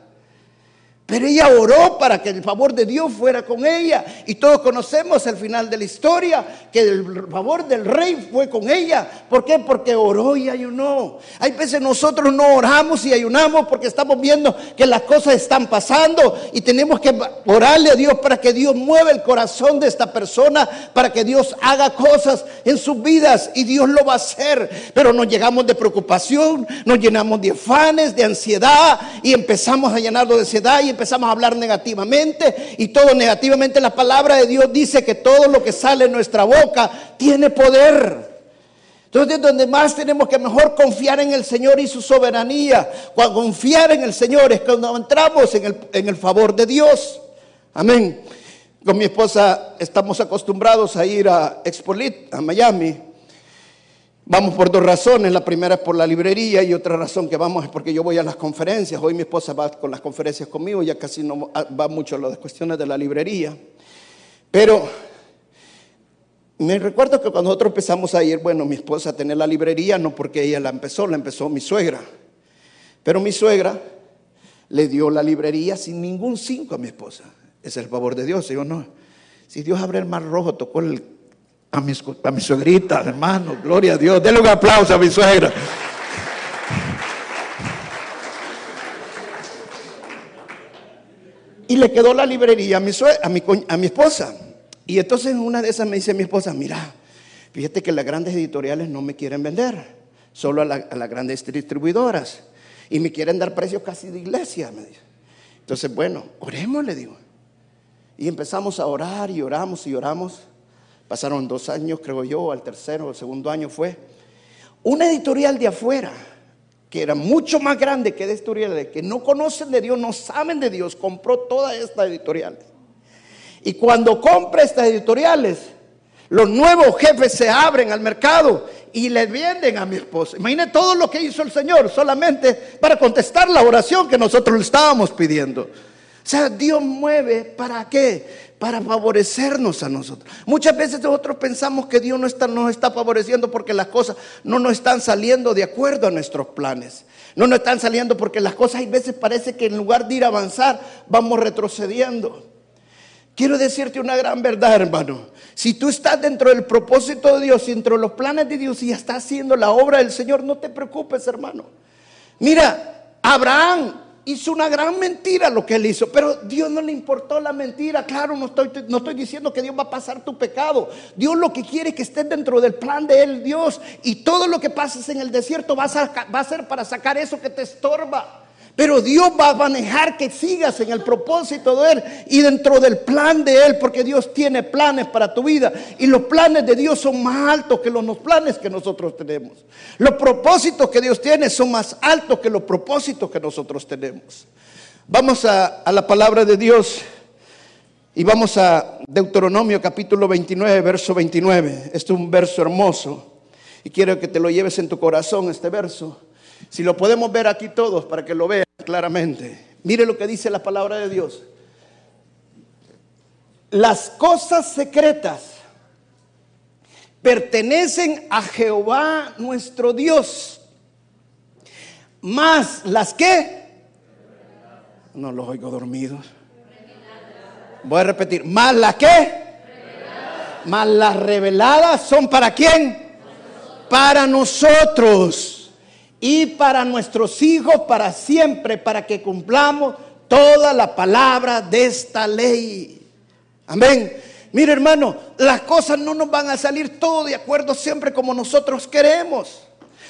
Pero 1.11 1.27
ella 1.27 1.49
oró 1.49 1.97
para 1.97 2.23
que 2.23 2.29
el 2.29 2.41
favor 2.41 2.73
de 2.73 2.85
Dios 2.85 3.11
fuera 3.11 3.43
con 3.43 3.65
ella. 3.65 4.05
Y 4.27 4.35
todos 4.35 4.61
conocemos 4.61 5.27
el 5.27 5.35
final 5.35 5.69
de 5.69 5.75
la 5.75 5.83
historia, 5.83 6.45
que 6.71 6.79
el 6.79 7.27
favor 7.29 7.67
del 7.67 7.83
rey 7.83 8.29
fue 8.31 8.49
con 8.49 8.69
ella. 8.69 9.05
¿Por 9.29 9.43
qué? 9.43 9.59
Porque 9.59 9.93
oró 9.93 10.37
y 10.37 10.47
ayunó. 10.47 11.17
Hay 11.39 11.51
veces 11.51 11.81
nosotros 11.81 12.33
no 12.33 12.55
oramos 12.55 13.03
y 13.05 13.11
ayunamos 13.11 13.67
porque 13.67 13.87
estamos 13.87 14.21
viendo 14.21 14.55
que 14.77 14.85
las 14.85 15.01
cosas 15.01 15.33
están 15.33 15.67
pasando 15.67 16.39
y 16.53 16.61
tenemos 16.61 17.01
que 17.01 17.13
orarle 17.45 17.91
a 17.91 17.95
Dios 17.95 18.13
para 18.19 18.39
que 18.39 18.53
Dios 18.53 18.73
mueva 18.73 19.11
el 19.11 19.21
corazón 19.21 19.81
de 19.81 19.87
esta 19.87 20.13
persona, 20.13 20.69
para 20.93 21.11
que 21.11 21.25
Dios 21.25 21.57
haga 21.61 21.89
cosas 21.89 22.45
en 22.63 22.77
sus 22.77 23.03
vidas 23.03 23.49
y 23.53 23.65
Dios 23.65 23.89
lo 23.89 24.05
va 24.05 24.13
a 24.13 24.15
hacer. 24.15 24.69
Pero 24.93 25.11
nos 25.11 25.27
llegamos 25.27 25.67
de 25.67 25.75
preocupación, 25.75 26.65
nos 26.85 26.99
llenamos 26.99 27.41
de 27.41 27.51
afanes, 27.51 28.15
de 28.15 28.23
ansiedad 28.23 28.97
y 29.21 29.33
empezamos 29.33 29.91
a 29.91 29.99
llenarlo 29.99 30.35
de 30.35 30.41
ansiedad 30.43 30.81
y 30.81 31.00
empezamos 31.01 31.29
a 31.29 31.31
hablar 31.31 31.55
negativamente 31.55 32.75
y 32.77 32.89
todo 32.89 33.15
negativamente. 33.15 33.81
La 33.81 33.89
palabra 33.89 34.35
de 34.35 34.45
Dios 34.45 34.71
dice 34.71 35.03
que 35.03 35.15
todo 35.15 35.47
lo 35.47 35.63
que 35.63 35.71
sale 35.71 36.05
en 36.05 36.11
nuestra 36.11 36.43
boca 36.43 36.91
tiene 37.17 37.49
poder. 37.49 38.29
Entonces, 39.05 39.41
donde 39.41 39.65
más 39.65 39.95
tenemos 39.95 40.27
que 40.27 40.37
mejor 40.37 40.75
confiar 40.75 41.19
en 41.19 41.33
el 41.33 41.43
Señor 41.43 41.79
y 41.79 41.87
su 41.87 42.03
soberanía. 42.03 42.87
Cuando 43.15 43.33
confiar 43.33 43.91
en 43.91 44.03
el 44.03 44.13
Señor 44.13 44.53
es 44.53 44.61
cuando 44.61 44.95
entramos 44.95 45.55
en 45.55 45.65
el, 45.65 45.77
en 45.91 46.07
el 46.07 46.15
favor 46.15 46.55
de 46.55 46.67
Dios. 46.67 47.19
Amén. 47.73 48.21
Con 48.85 48.95
mi 48.95 49.05
esposa 49.05 49.73
estamos 49.79 50.19
acostumbrados 50.19 50.95
a 50.97 51.03
ir 51.03 51.27
a 51.27 51.63
Expolit, 51.65 52.31
a 52.31 52.41
Miami. 52.41 53.10
Vamos 54.25 54.53
por 54.53 54.71
dos 54.71 54.83
razones. 54.83 55.31
La 55.31 55.43
primera 55.43 55.75
es 55.75 55.81
por 55.81 55.95
la 55.95 56.05
librería 56.05 56.63
y 56.63 56.73
otra 56.73 56.95
razón 56.95 57.27
que 57.27 57.37
vamos 57.37 57.65
es 57.65 57.69
porque 57.69 57.93
yo 57.93 58.03
voy 58.03 58.17
a 58.17 58.23
las 58.23 58.35
conferencias. 58.35 59.01
Hoy 59.01 59.13
mi 59.13 59.21
esposa 59.21 59.53
va 59.53 59.71
con 59.71 59.91
las 59.91 60.01
conferencias 60.01 60.47
conmigo, 60.47 60.83
ya 60.83 60.97
casi 60.97 61.23
no 61.23 61.51
va 61.79 61.87
mucho 61.87 62.15
a 62.15 62.19
las 62.19 62.37
cuestiones 62.37 62.77
de 62.77 62.85
la 62.85 62.97
librería. 62.97 63.57
Pero 64.51 64.87
me 66.59 66.77
recuerdo 66.77 67.19
que 67.19 67.31
cuando 67.31 67.49
nosotros 67.49 67.71
empezamos 67.71 68.13
a 68.13 68.23
ir, 68.23 68.37
bueno, 68.37 68.65
mi 68.65 68.75
esposa 68.75 69.09
a 69.09 69.13
tener 69.13 69.37
la 69.37 69.47
librería, 69.47 69.97
no 69.97 70.13
porque 70.13 70.43
ella 70.43 70.59
la 70.59 70.69
empezó, 70.69 71.07
la 71.07 71.15
empezó 71.15 71.49
mi 71.49 71.59
suegra. 71.59 71.99
Pero 73.03 73.19
mi 73.19 73.31
suegra 73.31 73.81
le 74.69 74.87
dio 74.87 75.09
la 75.09 75.23
librería 75.23 75.75
sin 75.75 75.99
ningún 75.99 76.37
cinco 76.37 76.75
a 76.75 76.77
mi 76.77 76.87
esposa. 76.87 77.23
Es 77.63 77.77
el 77.77 77.87
favor 77.87 78.15
de 78.15 78.25
Dios, 78.25 78.47
yo 78.49 78.63
no. 78.63 78.85
Si 79.47 79.63
Dios 79.63 79.81
abre 79.81 79.99
el 79.99 80.05
mar 80.05 80.23
rojo, 80.23 80.55
tocó 80.55 80.79
el 80.79 81.03
a 81.71 81.79
mi, 81.79 81.93
a 82.23 82.31
mi 82.31 82.41
suegrita, 82.41 83.01
hermano, 83.01 83.57
gloria 83.63 83.93
a 83.93 83.97
Dios. 83.97 84.21
Denle 84.21 84.41
un 84.41 84.47
aplauso 84.47 84.93
a 84.93 84.97
mi 84.97 85.09
suegra. 85.09 85.51
Y 91.69 91.77
le 91.77 91.89
quedó 91.89 92.13
la 92.13 92.25
librería 92.25 92.77
a 92.77 92.79
mi, 92.81 92.91
a 93.23 93.29
mi, 93.29 93.43
a 93.69 93.77
mi 93.77 93.85
esposa. 93.85 94.35
Y 94.85 94.99
entonces 94.99 95.33
una 95.35 95.61
de 95.61 95.69
esas 95.69 95.87
me 95.87 95.95
dice 95.95 96.13
mi 96.13 96.23
esposa, 96.23 96.53
mira, 96.53 96.93
fíjate 97.53 97.81
que 97.81 97.93
las 97.93 98.03
grandes 98.03 98.33
editoriales 98.33 98.89
no 98.89 99.01
me 99.01 99.15
quieren 99.15 99.41
vender, 99.41 99.95
solo 100.33 100.61
a, 100.63 100.65
las 100.65 101.09
grandes 101.09 101.45
distribuidoras. 101.45 102.43
Y 102.89 102.99
me 102.99 103.13
quieren 103.13 103.39
dar 103.39 103.55
precios 103.55 103.81
casi 103.83 104.09
de 104.09 104.19
iglesia. 104.19 104.69
Entonces, 105.61 105.95
bueno, 105.95 106.25
oremos, 106.41 106.83
le 106.83 106.93
digo. 106.93 107.15
Y 108.17 108.27
empezamos 108.27 108.81
a 108.81 108.85
orar 108.85 109.31
y 109.31 109.41
oramos 109.41 109.87
y 109.87 109.95
oramos. 109.95 110.41
Pasaron 111.11 111.45
dos 111.45 111.67
años, 111.67 111.99
creo 112.01 112.23
yo, 112.23 112.53
al 112.53 112.63
tercero 112.63 113.07
o 113.07 113.13
segundo 113.13 113.51
año 113.51 113.67
fue. 113.67 113.97
Una 114.81 115.11
editorial 115.11 115.59
de 115.59 115.67
afuera, 115.67 116.13
que 116.89 117.01
era 117.01 117.15
mucho 117.15 117.59
más 117.59 117.77
grande 117.77 118.15
que 118.15 118.23
editoriales, 118.23 118.87
que 118.87 119.01
no 119.01 119.21
conocen 119.21 119.71
de 119.71 119.81
Dios, 119.81 119.99
no 119.99 120.13
saben 120.13 120.61
de 120.61 120.69
Dios, 120.69 120.95
compró 120.95 121.37
todas 121.37 121.75
estas 121.75 122.07
editoriales. 122.07 122.59
Y 123.61 123.73
cuando 123.73 124.21
compra 124.21 124.63
estas 124.63 124.87
editoriales, 124.87 125.57
los 126.29 126.49
nuevos 126.49 126.95
jefes 126.97 127.33
se 127.33 127.49
abren 127.49 127.91
al 127.91 127.99
mercado 127.99 128.69
y 128.93 129.09
le 129.09 129.25
venden 129.25 129.79
a 129.79 129.85
mi 129.85 129.97
esposa. 129.97 130.37
Imagine 130.37 130.67
todo 130.67 130.95
lo 130.95 131.11
que 131.11 131.21
hizo 131.21 131.41
el 131.41 131.51
Señor 131.51 131.89
solamente 131.89 132.53
para 132.79 132.97
contestar 132.97 133.49
la 133.49 133.63
oración 133.63 134.07
que 134.07 134.17
nosotros 134.17 134.55
le 134.55 134.63
estábamos 134.63 135.11
pidiendo. 135.11 135.63
O 135.63 135.69
sea, 136.23 136.47
Dios 136.47 136.81
mueve 136.81 137.43
para 137.43 137.89
qué? 137.89 138.50
Para 138.61 138.79
favorecernos 138.79 139.81
a 139.81 139.89
nosotros. 139.89 140.31
Muchas 140.45 140.77
veces 140.77 141.01
nosotros 141.01 141.37
pensamos 141.37 141.87
que 141.87 141.99
Dios 141.99 142.19
no 142.19 142.27
está, 142.27 142.47
nos 142.47 142.69
está 142.69 142.91
favoreciendo 142.91 143.49
porque 143.49 143.73
las 143.73 143.87
cosas 143.87 144.17
no 144.43 144.59
nos 144.59 144.73
están 144.73 145.01
saliendo 145.01 145.55
de 145.55 145.63
acuerdo 145.63 146.05
a 146.05 146.11
nuestros 146.11 146.49
planes. 146.49 147.05
No 147.35 147.47
nos 147.47 147.57
están 147.57 147.79
saliendo 147.79 148.15
porque 148.15 148.39
las 148.39 148.53
cosas 148.53 148.81
hay 148.81 148.85
veces 148.85 149.15
parece 149.15 149.55
que 149.55 149.65
en 149.65 149.77
lugar 149.77 150.07
de 150.07 150.13
ir 150.13 150.23
a 150.23 150.27
avanzar, 150.27 150.79
vamos 151.07 151.39
retrocediendo. 151.39 152.51
Quiero 153.33 153.57
decirte 153.57 153.99
una 153.99 154.15
gran 154.15 154.43
verdad, 154.43 154.75
hermano. 154.75 155.29
Si 155.55 155.73
tú 155.73 155.89
estás 155.89 156.21
dentro 156.21 156.51
del 156.51 156.63
propósito 156.63 157.39
de 157.39 157.45
Dios, 157.47 157.65
dentro 157.65 157.95
de 157.95 158.01
los 158.03 158.11
planes 158.11 158.47
de 158.47 158.59
Dios 158.59 158.83
y 158.83 158.91
estás 158.91 159.25
haciendo 159.25 159.55
la 159.55 159.71
obra 159.71 159.97
del 159.97 160.11
Señor, 160.11 160.43
no 160.43 160.59
te 160.59 160.69
preocupes, 160.69 161.25
hermano. 161.25 161.65
Mira, 162.37 163.15
Abraham 163.23 164.10
hizo 164.25 164.51
una 164.51 164.69
gran 164.69 164.99
mentira 164.99 165.49
lo 165.49 165.65
que 165.65 165.75
él 165.75 165.85
hizo, 165.85 166.11
pero 166.11 166.35
Dios 166.43 166.69
no 166.69 166.81
le 166.81 166.91
importó 166.91 167.39
la 167.39 167.53
mentira. 167.53 168.05
Claro, 168.05 168.35
no 168.35 168.47
estoy, 168.47 168.71
no 168.87 168.97
estoy 168.97 169.13
diciendo 169.13 169.51
que 169.51 169.61
Dios 169.61 169.77
va 169.77 169.83
a 169.83 169.89
pasar 169.89 170.23
tu 170.23 170.37
pecado. 170.37 170.89
Dios 171.15 171.35
lo 171.35 171.51
que 171.51 171.63
quiere 171.63 171.89
es 171.89 171.95
que 171.95 172.03
estés 172.03 172.27
dentro 172.29 172.61
del 172.61 172.75
plan 172.75 173.07
de 173.07 173.23
Él, 173.23 173.43
Dios. 173.43 173.81
Y 174.03 174.23
todo 174.23 174.47
lo 174.47 174.59
que 174.59 174.69
pases 174.69 175.07
en 175.09 175.19
el 175.19 175.31
desierto 175.31 175.75
va 175.75 175.85
a, 175.85 176.25
va 176.31 176.39
a 176.39 176.43
ser 176.43 176.67
para 176.67 176.85
sacar 176.85 177.17
eso 177.17 177.41
que 177.41 177.49
te 177.49 177.63
estorba. 177.63 178.40
Pero 178.81 178.99
Dios 178.99 179.33
va 179.39 179.51
a 179.51 179.53
manejar 179.53 180.17
que 180.17 180.31
sigas 180.31 180.79
en 180.79 180.91
el 180.91 181.03
propósito 181.03 181.79
de 181.79 181.91
Él 181.91 182.03
y 182.25 182.41
dentro 182.41 182.79
del 182.79 182.97
plan 182.97 183.45
de 183.45 183.63
Él, 183.63 183.77
porque 183.77 184.03
Dios 184.03 184.33
tiene 184.33 184.63
planes 184.63 185.05
para 185.05 185.35
tu 185.35 185.43
vida. 185.43 185.71
Y 185.99 186.07
los 186.07 186.23
planes 186.23 186.65
de 186.65 186.75
Dios 186.75 186.99
son 186.99 187.21
más 187.21 187.59
altos 187.59 187.79
que 187.81 187.91
los 187.91 188.17
planes 188.17 188.57
que 188.57 188.71
nosotros 188.71 189.15
tenemos. 189.15 189.51
Los 189.99 190.15
propósitos 190.15 190.89
que 190.89 190.99
Dios 190.99 191.21
tiene 191.21 191.47
son 191.51 191.69
más 191.69 191.95
altos 192.01 192.39
que 192.39 192.49
los 192.49 192.63
propósitos 192.63 193.29
que 193.29 193.39
nosotros 193.39 193.87
tenemos. 193.87 194.47
Vamos 195.07 195.45
a, 195.45 195.83
la 195.91 196.07
palabra 196.07 196.43
de 196.43 196.57
Dios 196.57 197.03
y 198.15 198.23
vamos 198.23 198.57
a 198.57 198.97
Deuteronomio 199.07 199.79
capítulo 199.79 200.27
29, 200.27 200.81
verso 200.81 201.13
29. 201.13 201.91
Este 201.93 201.97
es 201.97 202.09
un 202.19 202.31
verso 202.31 202.63
hermoso 202.63 203.43
y 203.83 203.91
quiero 203.91 204.19
que 204.19 204.27
te 204.27 204.39
lo 204.39 204.49
lleves 204.49 204.79
en 204.79 204.89
tu 204.89 204.99
corazón, 204.99 205.51
este 205.51 205.69
verso. 205.69 206.19
Si 206.69 206.81
lo 206.81 206.97
podemos 206.97 207.31
ver 207.31 207.45
aquí 207.45 207.69
todos 207.69 208.05
para 208.05 208.25
que 208.25 208.33
lo 208.33 208.47
vean 208.47 208.63
claramente. 208.83 209.77
Mire 209.83 210.05
lo 210.05 210.17
que 210.17 210.27
dice 210.27 210.49
la 210.49 210.61
palabra 210.61 210.97
de 210.97 211.09
Dios. 211.09 211.43
Las 213.71 214.09
cosas 214.11 214.73
secretas 214.73 215.53
pertenecen 217.21 218.27
a 218.29 218.41
Jehová 218.41 219.33
nuestro 219.37 219.93
Dios. 219.93 220.61
Más 222.21 222.85
las 222.85 223.13
que... 223.13 223.61
No 225.13 225.31
los 225.31 225.47
oigo 225.47 225.69
dormidos. 225.69 226.25
Voy 227.83 228.01
a 228.01 228.03
repetir. 228.03 228.43
Más 228.43 228.75
las 228.75 228.95
que... 228.95 229.41
Más 230.65 230.87
las 230.87 231.15
reveladas 231.15 232.01
son 232.01 232.29
para 232.29 232.53
quién? 232.53 233.17
Para 233.89 234.27
nosotros 234.27 235.60
y 236.21 236.45
para 236.45 236.85
nuestros 236.85 237.41
hijos 237.41 237.81
para 237.87 238.13
siempre, 238.13 238.77
para 238.77 239.05
que 239.05 239.21
cumplamos 239.21 239.95
toda 240.27 240.71
la 240.71 240.95
palabra 240.95 241.61
de 241.61 241.85
esta 241.85 242.27
ley. 242.27 243.01
Amén. 243.65 244.21
Mire 244.53 244.71
hermano, 244.71 245.15
las 245.37 245.61
cosas 245.61 245.97
no 245.97 246.13
nos 246.13 246.29
van 246.29 246.49
a 246.49 246.57
salir 246.57 246.99
todo 246.99 247.23
de 247.23 247.35
acuerdo 247.35 247.73
siempre 247.73 248.13
como 248.13 248.33
nosotros 248.33 248.87
queremos. 248.87 249.63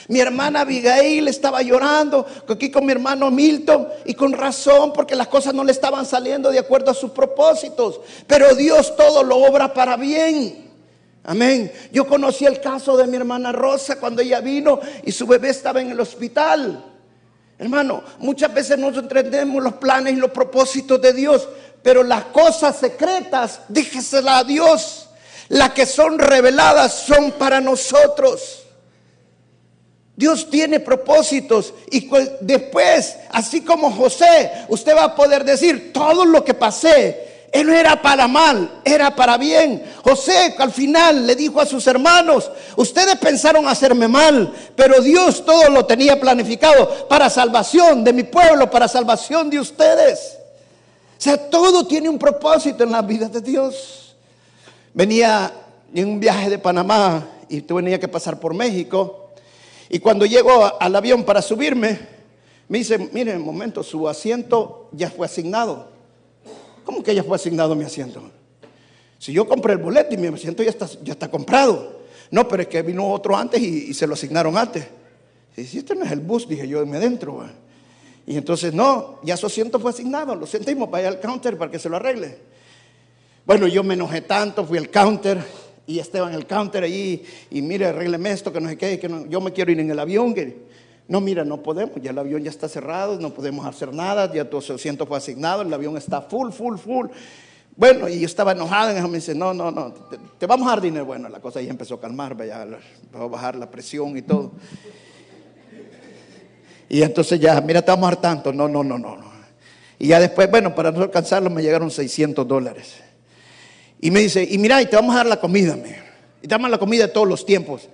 Mi 0.08 0.20
hermana 0.20 0.62
Abigail 0.62 1.28
estaba 1.30 1.62
llorando 1.62 2.26
aquí 2.50 2.70
con 2.70 2.86
mi 2.86 2.92
hermano 2.92 3.32
Milton 3.32 3.88
y 4.04 4.14
con 4.14 4.34
razón 4.34 4.92
porque 4.92 5.16
las 5.16 5.28
cosas 5.28 5.54
no 5.54 5.64
le 5.64 5.72
estaban 5.72 6.06
saliendo 6.06 6.52
de 6.52 6.60
acuerdo 6.60 6.92
a 6.92 6.96
sus 6.96 7.12
propósitos. 7.12 8.02
Pero 8.28 8.54
Dios 8.56 8.96
todo 8.98 9.24
lo 9.24 9.38
obra 9.38 9.74
para 9.74 9.96
bien. 9.96 10.71
Amén. 11.24 11.72
Yo 11.92 12.08
conocí 12.08 12.46
el 12.46 12.60
caso 12.60 12.98
de 12.98 13.06
mi 13.06 13.18
hermana 13.18 13.52
Rosa 13.52 14.00
cuando 14.00 14.22
ella 14.22 14.42
vino 14.42 14.80
y 15.04 15.12
su 15.12 15.28
bebé 15.28 15.50
estaba 15.50 15.82
en 15.82 15.92
el 15.92 16.00
hospital. 16.00 16.84
Hermano, 17.60 18.04
muchas 18.18 18.52
veces 18.52 18.78
no 18.78 18.90
entendemos 18.90 19.64
los 19.64 19.74
planes 19.74 20.14
y 20.14 20.16
los 20.16 20.32
propósitos 20.32 21.00
de 21.00 21.14
Dios, 21.14 21.48
pero 21.84 22.02
las 22.02 22.26
cosas 22.26 22.78
secretas, 22.78 23.62
díjesela 23.70 24.40
a 24.40 24.44
Dios. 24.44 25.10
Las 25.50 25.72
que 25.72 25.86
son 25.86 26.18
reveladas 26.18 26.94
son 26.94 27.34
para 27.34 27.62
nosotros. 27.62 28.64
Dios 30.16 30.50
tiene 30.50 30.80
propósitos 30.80 31.74
y 31.92 32.10
después, 32.42 33.18
así 33.30 33.62
como 33.62 33.92
José, 33.92 34.52
usted 34.70 34.96
va 34.96 35.04
a 35.04 35.16
poder 35.16 35.44
decir, 35.44 35.94
todo 35.94 36.26
lo 36.26 36.44
que 36.44 36.54
pasé 36.54 37.31
él 37.52 37.68
no 37.68 37.74
era 37.74 38.02
para 38.02 38.28
mal, 38.28 38.82
era 38.86 39.14
para 39.14 39.38
bien. 39.38 39.84
José 40.04 40.56
al 40.58 40.72
final 40.72 41.28
le 41.28 41.36
dijo 41.36 41.60
a 41.60 41.66
sus 41.66 41.86
hermanos, 41.86 42.50
ustedes 42.78 43.18
pensaron 43.18 43.68
hacerme 43.68 44.08
mal, 44.08 44.54
pero 44.76 45.02
Dios 45.02 45.44
todo 45.46 45.70
lo 45.70 45.86
tenía 45.86 46.20
planificado 46.20 47.08
para 47.10 47.30
salvación 47.30 48.06
de 48.06 48.14
mi 48.14 48.24
pueblo, 48.24 48.72
para 48.72 48.88
salvación 48.88 49.50
de 49.50 49.60
ustedes. 49.60 50.38
O 51.18 51.22
sea, 51.22 51.50
todo 51.50 51.86
tiene 51.86 52.08
un 52.08 52.18
propósito 52.18 52.86
en 52.86 52.92
la 52.92 53.02
vida 53.02 53.28
de 53.28 53.42
Dios. 53.42 54.16
Venía 54.94 55.52
en 55.94 56.08
un 56.08 56.20
viaje 56.20 56.50
de 56.50 56.58
Panamá 56.58 57.28
y 57.50 57.62
tenía 57.62 58.00
que 58.00 58.08
pasar 58.08 58.40
por 58.40 58.54
México. 58.54 59.30
Y 59.90 60.00
cuando 60.00 60.26
llego 60.26 60.72
al 60.80 60.96
avión 60.96 61.26
para 61.26 61.42
subirme, 61.42 62.00
me 62.70 62.78
dice, 62.78 62.98
mire, 62.98 63.36
un 63.36 63.44
momento, 63.44 63.84
su 63.84 64.08
asiento 64.08 64.88
ya 64.94 65.10
fue 65.10 65.26
asignado. 65.26 65.90
¿Cómo 66.84 67.04
que 67.04 67.14
ya 67.14 67.24
fue 67.24 67.36
asignado 67.36 67.76
mi 67.76 67.86
asiento? 67.86 68.22
Si 69.20 69.32
yo 69.32 69.48
compré 69.48 69.74
el 69.74 69.80
boleto 69.80 70.14
y 70.14 70.18
mi 70.18 70.28
asiento 70.28 70.64
ya 70.64 70.70
está, 70.70 70.88
ya 71.04 71.14
está 71.14 71.30
comprado. 71.30 72.02
No, 72.32 72.48
pero 72.48 72.64
es 72.64 72.70
que 72.70 72.82
vino 72.82 73.08
otro 73.08 73.36
antes 73.36 73.62
y, 73.62 73.94
se 73.94 74.08
lo 74.08 74.14
asignaron 74.14 74.58
antes. 74.58 74.88
Y 75.56 75.64
si 75.66 75.80
este 75.80 75.96
no 75.96 76.06
es 76.06 76.12
el 76.12 76.22
bus, 76.22 76.48
dije 76.48 76.68
yo, 76.68 76.86
me 76.86 76.98
dentro. 77.00 77.44
Y 78.26 78.38
entonces, 78.38 78.74
no, 78.74 79.20
ya 79.24 79.36
su 79.36 79.48
asiento 79.48 79.80
fue 79.80 79.92
asignado. 79.92 80.36
Lo 80.36 80.48
sentimos, 80.48 80.90
vaya 80.90 81.10
al 81.10 81.20
counter 81.20 81.58
para 81.58 81.70
que 81.70 81.78
se 81.78 81.90
lo 81.90 81.98
arregle. 81.98 82.38
Bueno, 83.46 83.68
yo 83.68 83.84
me 83.84 83.96
enojé 83.96 84.22
tanto, 84.22 84.66
fui 84.66 84.78
al 84.78 84.90
counter 84.90 85.44
y 85.86 86.00
estaba 86.00 86.30
en 86.30 86.36
el 86.36 86.46
counter 86.46 86.84
allí 86.84 87.24
y 87.50 87.62
mire, 87.62 87.88
arrégleme 87.88 88.32
esto, 88.32 88.54
que 88.54 88.62
no 88.62 88.70
sé 88.70 88.78
qué, 88.78 88.98
que 89.00 89.26
yo 89.28 89.42
me 89.42 89.52
quiero 89.52 89.72
ir 89.72 89.80
en 89.80 89.92
el 89.92 90.00
avión. 90.00 90.34
No, 91.08 91.20
mira, 91.20 91.44
no 91.44 91.62
podemos, 91.62 91.96
ya 92.02 92.12
el 92.12 92.18
avión 92.18 92.44
ya 92.44 92.50
está 92.50 92.70
cerrado, 92.70 93.20
no 93.20 93.34
podemos 93.34 93.66
hacer 93.66 93.94
nada, 93.94 94.32
ya 94.34 94.50
tu 94.50 94.58
asiento 94.58 95.06
fue 95.06 95.18
asignado, 95.18 95.62
el 95.62 95.74
avión 95.74 95.98
está 95.98 96.22
full, 96.22 96.52
full, 96.52 96.78
full. 96.78 97.08
Bueno, 97.76 98.08
y 98.10 98.20
yo 98.20 98.26
estaba 98.26 98.52
enojado, 98.52 98.98
y 98.98 99.02
me 99.10 99.18
dice, 99.18 99.34
no, 99.34 99.54
no, 99.54 99.72
no, 99.72 99.94
te, 100.38 100.46
vamos 100.46 100.68
a 100.68 100.72
dar 100.72 100.82
dinero. 100.82 101.06
Bueno, 101.06 101.30
la 101.30 101.40
cosa 101.40 101.62
ya 101.62 101.70
empezó 101.70 101.96
a 101.96 102.02
calmar, 102.02 102.36
ya 102.46 102.68
a 103.14 103.26
bajar 103.26 103.56
la 103.56 103.70
presión 103.70 104.18
y 104.18 104.22
todo. 104.22 104.52
Y 106.90 107.02
entonces 107.02 107.40
ya, 107.40 107.60
mira, 107.62 107.82
te 107.82 107.90
vamos 107.90 108.08
a 108.08 108.12
dar 108.12 108.22
tanto. 108.22 108.52
No, 108.52 108.68
no, 108.68 108.84
no, 108.84 108.98
no, 108.98 109.16
no. 109.16 109.32
Y 109.98 110.08
ya 110.08 110.20
después, 110.20 110.52
bueno, 110.52 110.76
para 110.76 110.92
no 110.92 111.02
alcanzarlo 111.02 111.50
me 111.50 111.62
llegaron 111.62 111.90
600 111.90 112.46
dólares. 112.48 112.96
Y 114.02 114.12
me 114.12 114.20
dice, 114.20 114.48
y 114.50 114.58
mira, 114.58 114.82
y 114.82 114.88
te 114.88 114.96
vamos 114.96 115.14
a 115.14 115.20
dar 115.20 115.28
la 115.28 115.40
comida, 115.40 115.78
y 116.42 116.48
te 116.48 116.50
damos 116.50 116.70
la 116.70 116.78
comida 116.78 117.08
de 117.08 117.14
todos 117.14 117.28
los 117.28 117.46
tiempos. 117.46 117.88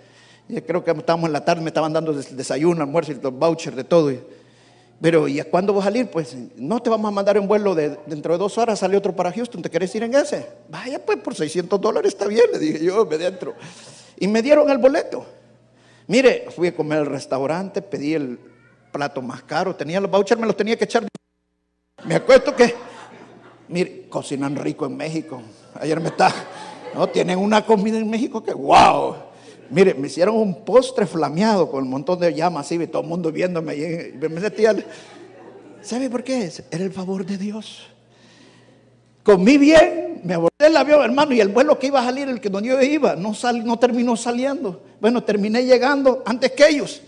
Y 0.50 0.62
creo 0.62 0.84
que 0.84 0.92
estábamos 0.92 1.28
en 1.28 1.34
la 1.34 1.44
tarde, 1.44 1.62
me 1.62 1.70
estaban 1.70 1.92
dando 1.92 2.14
desayuno, 2.14 2.82
almuerzo, 2.82 3.12
y 3.12 3.16
los 3.16 3.34
vouchers 3.34 3.76
de 3.76 3.84
todo. 3.84 4.12
Pero, 5.00 5.28
¿y 5.28 5.40
a 5.40 5.46
cuándo 5.46 5.74
vas 5.74 5.84
a 5.84 5.90
salir? 5.90 6.10
Pues 6.10 6.36
no 6.56 6.82
te 6.82 6.90
vamos 6.90 7.10
a 7.10 7.12
mandar 7.12 7.40
un 7.40 7.48
vuelo 7.48 7.76
de 7.76 7.98
dentro 8.08 8.34
de 8.34 8.40
dos 8.40 8.58
horas, 8.58 8.80
sale 8.80 8.98
otro 8.98 9.16
para 9.16 9.32
Houston, 9.32 9.62
¿te 9.62 9.70
querés 9.70 9.94
ir 9.94 10.04
en 10.04 10.16
ese? 10.16 10.48
Vaya, 10.70 11.04
pues 11.06 11.20
por 11.20 11.36
600 11.36 11.80
dólares 11.80 12.14
está 12.14 12.28
bien, 12.28 12.46
le 12.52 12.60
dije 12.60 12.84
yo, 12.84 13.06
me 13.06 13.18
dentro. 13.18 13.54
Y 14.18 14.28
me 14.28 14.42
dieron 14.42 14.70
el 14.70 14.80
boleto. 14.80 15.26
Mire, 16.08 16.48
fui 16.50 16.70
a 16.70 16.76
comer 16.76 17.00
al 17.00 17.06
restaurante, 17.06 17.82
pedí 17.82 18.14
el 18.14 18.40
plato 18.92 19.22
más 19.22 19.44
caro, 19.44 19.76
tenía 19.76 20.00
los 20.00 20.10
vouchers, 20.10 20.40
me 20.40 20.48
los 20.48 20.56
tenía 20.56 20.78
que 20.78 20.86
echar. 20.86 21.06
Me 22.06 22.16
acuerdo 22.16 22.56
que, 22.56 22.74
mire, 23.68 24.08
cocinan 24.10 24.56
rico 24.56 24.86
en 24.86 24.98
México. 24.98 25.42
Ayer 25.76 26.00
me 26.00 26.08
está, 26.08 26.34
no, 26.96 27.08
tienen 27.08 27.38
una 27.38 27.64
comida 27.64 27.98
en 27.98 28.10
México 28.10 28.42
que, 28.42 28.54
wow. 28.54 29.27
Mire, 29.70 29.94
me 29.94 30.08
hicieron 30.08 30.36
un 30.36 30.64
postre 30.64 31.06
flameado 31.06 31.70
con 31.70 31.84
un 31.84 31.90
montón 31.90 32.20
de 32.20 32.34
llamas 32.34 32.72
y 32.72 32.88
todo 32.88 33.02
el 33.02 33.08
mundo 33.08 33.32
viéndome. 33.32 33.76
Y 33.76 34.28
me 34.30 34.42
sentía, 34.42 34.76
¿sabe 35.82 36.10
por 36.10 36.24
qué? 36.24 36.52
Era 36.72 36.84
el 36.84 36.92
favor 36.92 37.26
de 37.26 37.38
Dios. 37.38 37.88
Comí 39.24 39.58
bien, 39.58 40.22
me 40.24 40.36
abordé 40.36 40.68
el 40.68 40.78
avión, 40.78 41.04
hermano, 41.04 41.34
y 41.34 41.42
el 41.42 41.50
vuelo 41.50 41.78
que 41.78 41.88
iba 41.88 42.00
a 42.00 42.06
salir, 42.06 42.30
el 42.30 42.40
que 42.40 42.50
donde 42.50 42.70
yo 42.70 42.82
iba, 42.82 43.16
no, 43.16 43.34
sal, 43.34 43.66
no 43.66 43.78
terminó 43.78 44.16
saliendo. 44.16 44.82
Bueno, 45.02 45.22
terminé 45.24 45.66
llegando 45.66 46.24
antes 46.26 46.52
que 46.54 46.68
ellos. 46.68 47.02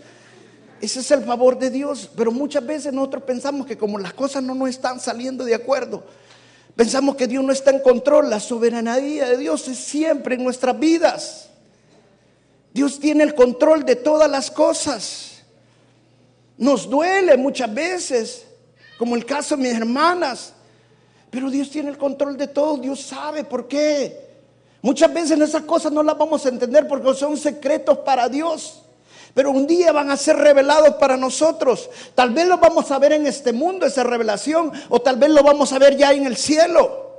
Ese 0.80 1.00
es 1.00 1.10
el 1.10 1.24
favor 1.24 1.58
de 1.58 1.70
Dios. 1.70 2.10
Pero 2.16 2.30
muchas 2.30 2.64
veces 2.64 2.92
nosotros 2.92 3.22
pensamos 3.24 3.66
que 3.66 3.76
como 3.76 3.98
las 3.98 4.12
cosas 4.12 4.42
no 4.42 4.54
nos 4.54 4.68
están 4.68 5.00
saliendo 5.00 5.44
de 5.44 5.54
acuerdo, 5.54 6.04
pensamos 6.76 7.16
que 7.16 7.26
Dios 7.26 7.44
no 7.44 7.52
está 7.52 7.70
en 7.70 7.80
control. 7.80 8.30
La 8.30 8.40
soberanía 8.40 9.28
de 9.28 9.36
Dios 9.36 9.68
es 9.68 9.78
siempre 9.78 10.34
en 10.34 10.44
nuestras 10.44 10.78
vidas. 10.78 11.49
Dios 12.72 12.98
tiene 13.00 13.24
el 13.24 13.34
control 13.34 13.84
de 13.84 13.96
todas 13.96 14.30
las 14.30 14.50
cosas. 14.50 15.42
Nos 16.56 16.88
duele 16.88 17.36
muchas 17.36 17.72
veces, 17.72 18.44
como 18.98 19.16
el 19.16 19.24
caso 19.24 19.56
de 19.56 19.62
mis 19.62 19.74
hermanas, 19.74 20.52
pero 21.30 21.50
Dios 21.50 21.70
tiene 21.70 21.90
el 21.90 21.98
control 21.98 22.36
de 22.36 22.48
todo, 22.48 22.76
Dios 22.76 23.00
sabe 23.00 23.44
por 23.44 23.66
qué. 23.66 24.28
Muchas 24.82 25.12
veces 25.12 25.38
esas 25.40 25.62
cosas 25.62 25.92
no 25.92 26.02
las 26.02 26.16
vamos 26.16 26.44
a 26.44 26.48
entender 26.48 26.86
porque 26.88 27.14
son 27.14 27.36
secretos 27.36 27.98
para 27.98 28.28
Dios. 28.28 28.82
Pero 29.34 29.50
un 29.50 29.66
día 29.66 29.92
van 29.92 30.10
a 30.10 30.16
ser 30.16 30.36
revelados 30.36 30.96
para 30.96 31.16
nosotros. 31.16 31.88
Tal 32.14 32.30
vez 32.30 32.46
lo 32.46 32.58
vamos 32.58 32.90
a 32.90 32.98
ver 32.98 33.12
en 33.12 33.26
este 33.26 33.52
mundo, 33.52 33.86
esa 33.86 34.02
revelación, 34.02 34.72
o 34.88 35.00
tal 35.00 35.16
vez 35.16 35.30
lo 35.30 35.42
vamos 35.42 35.72
a 35.72 35.78
ver 35.78 35.96
ya 35.96 36.12
en 36.12 36.26
el 36.26 36.36
cielo. 36.36 37.09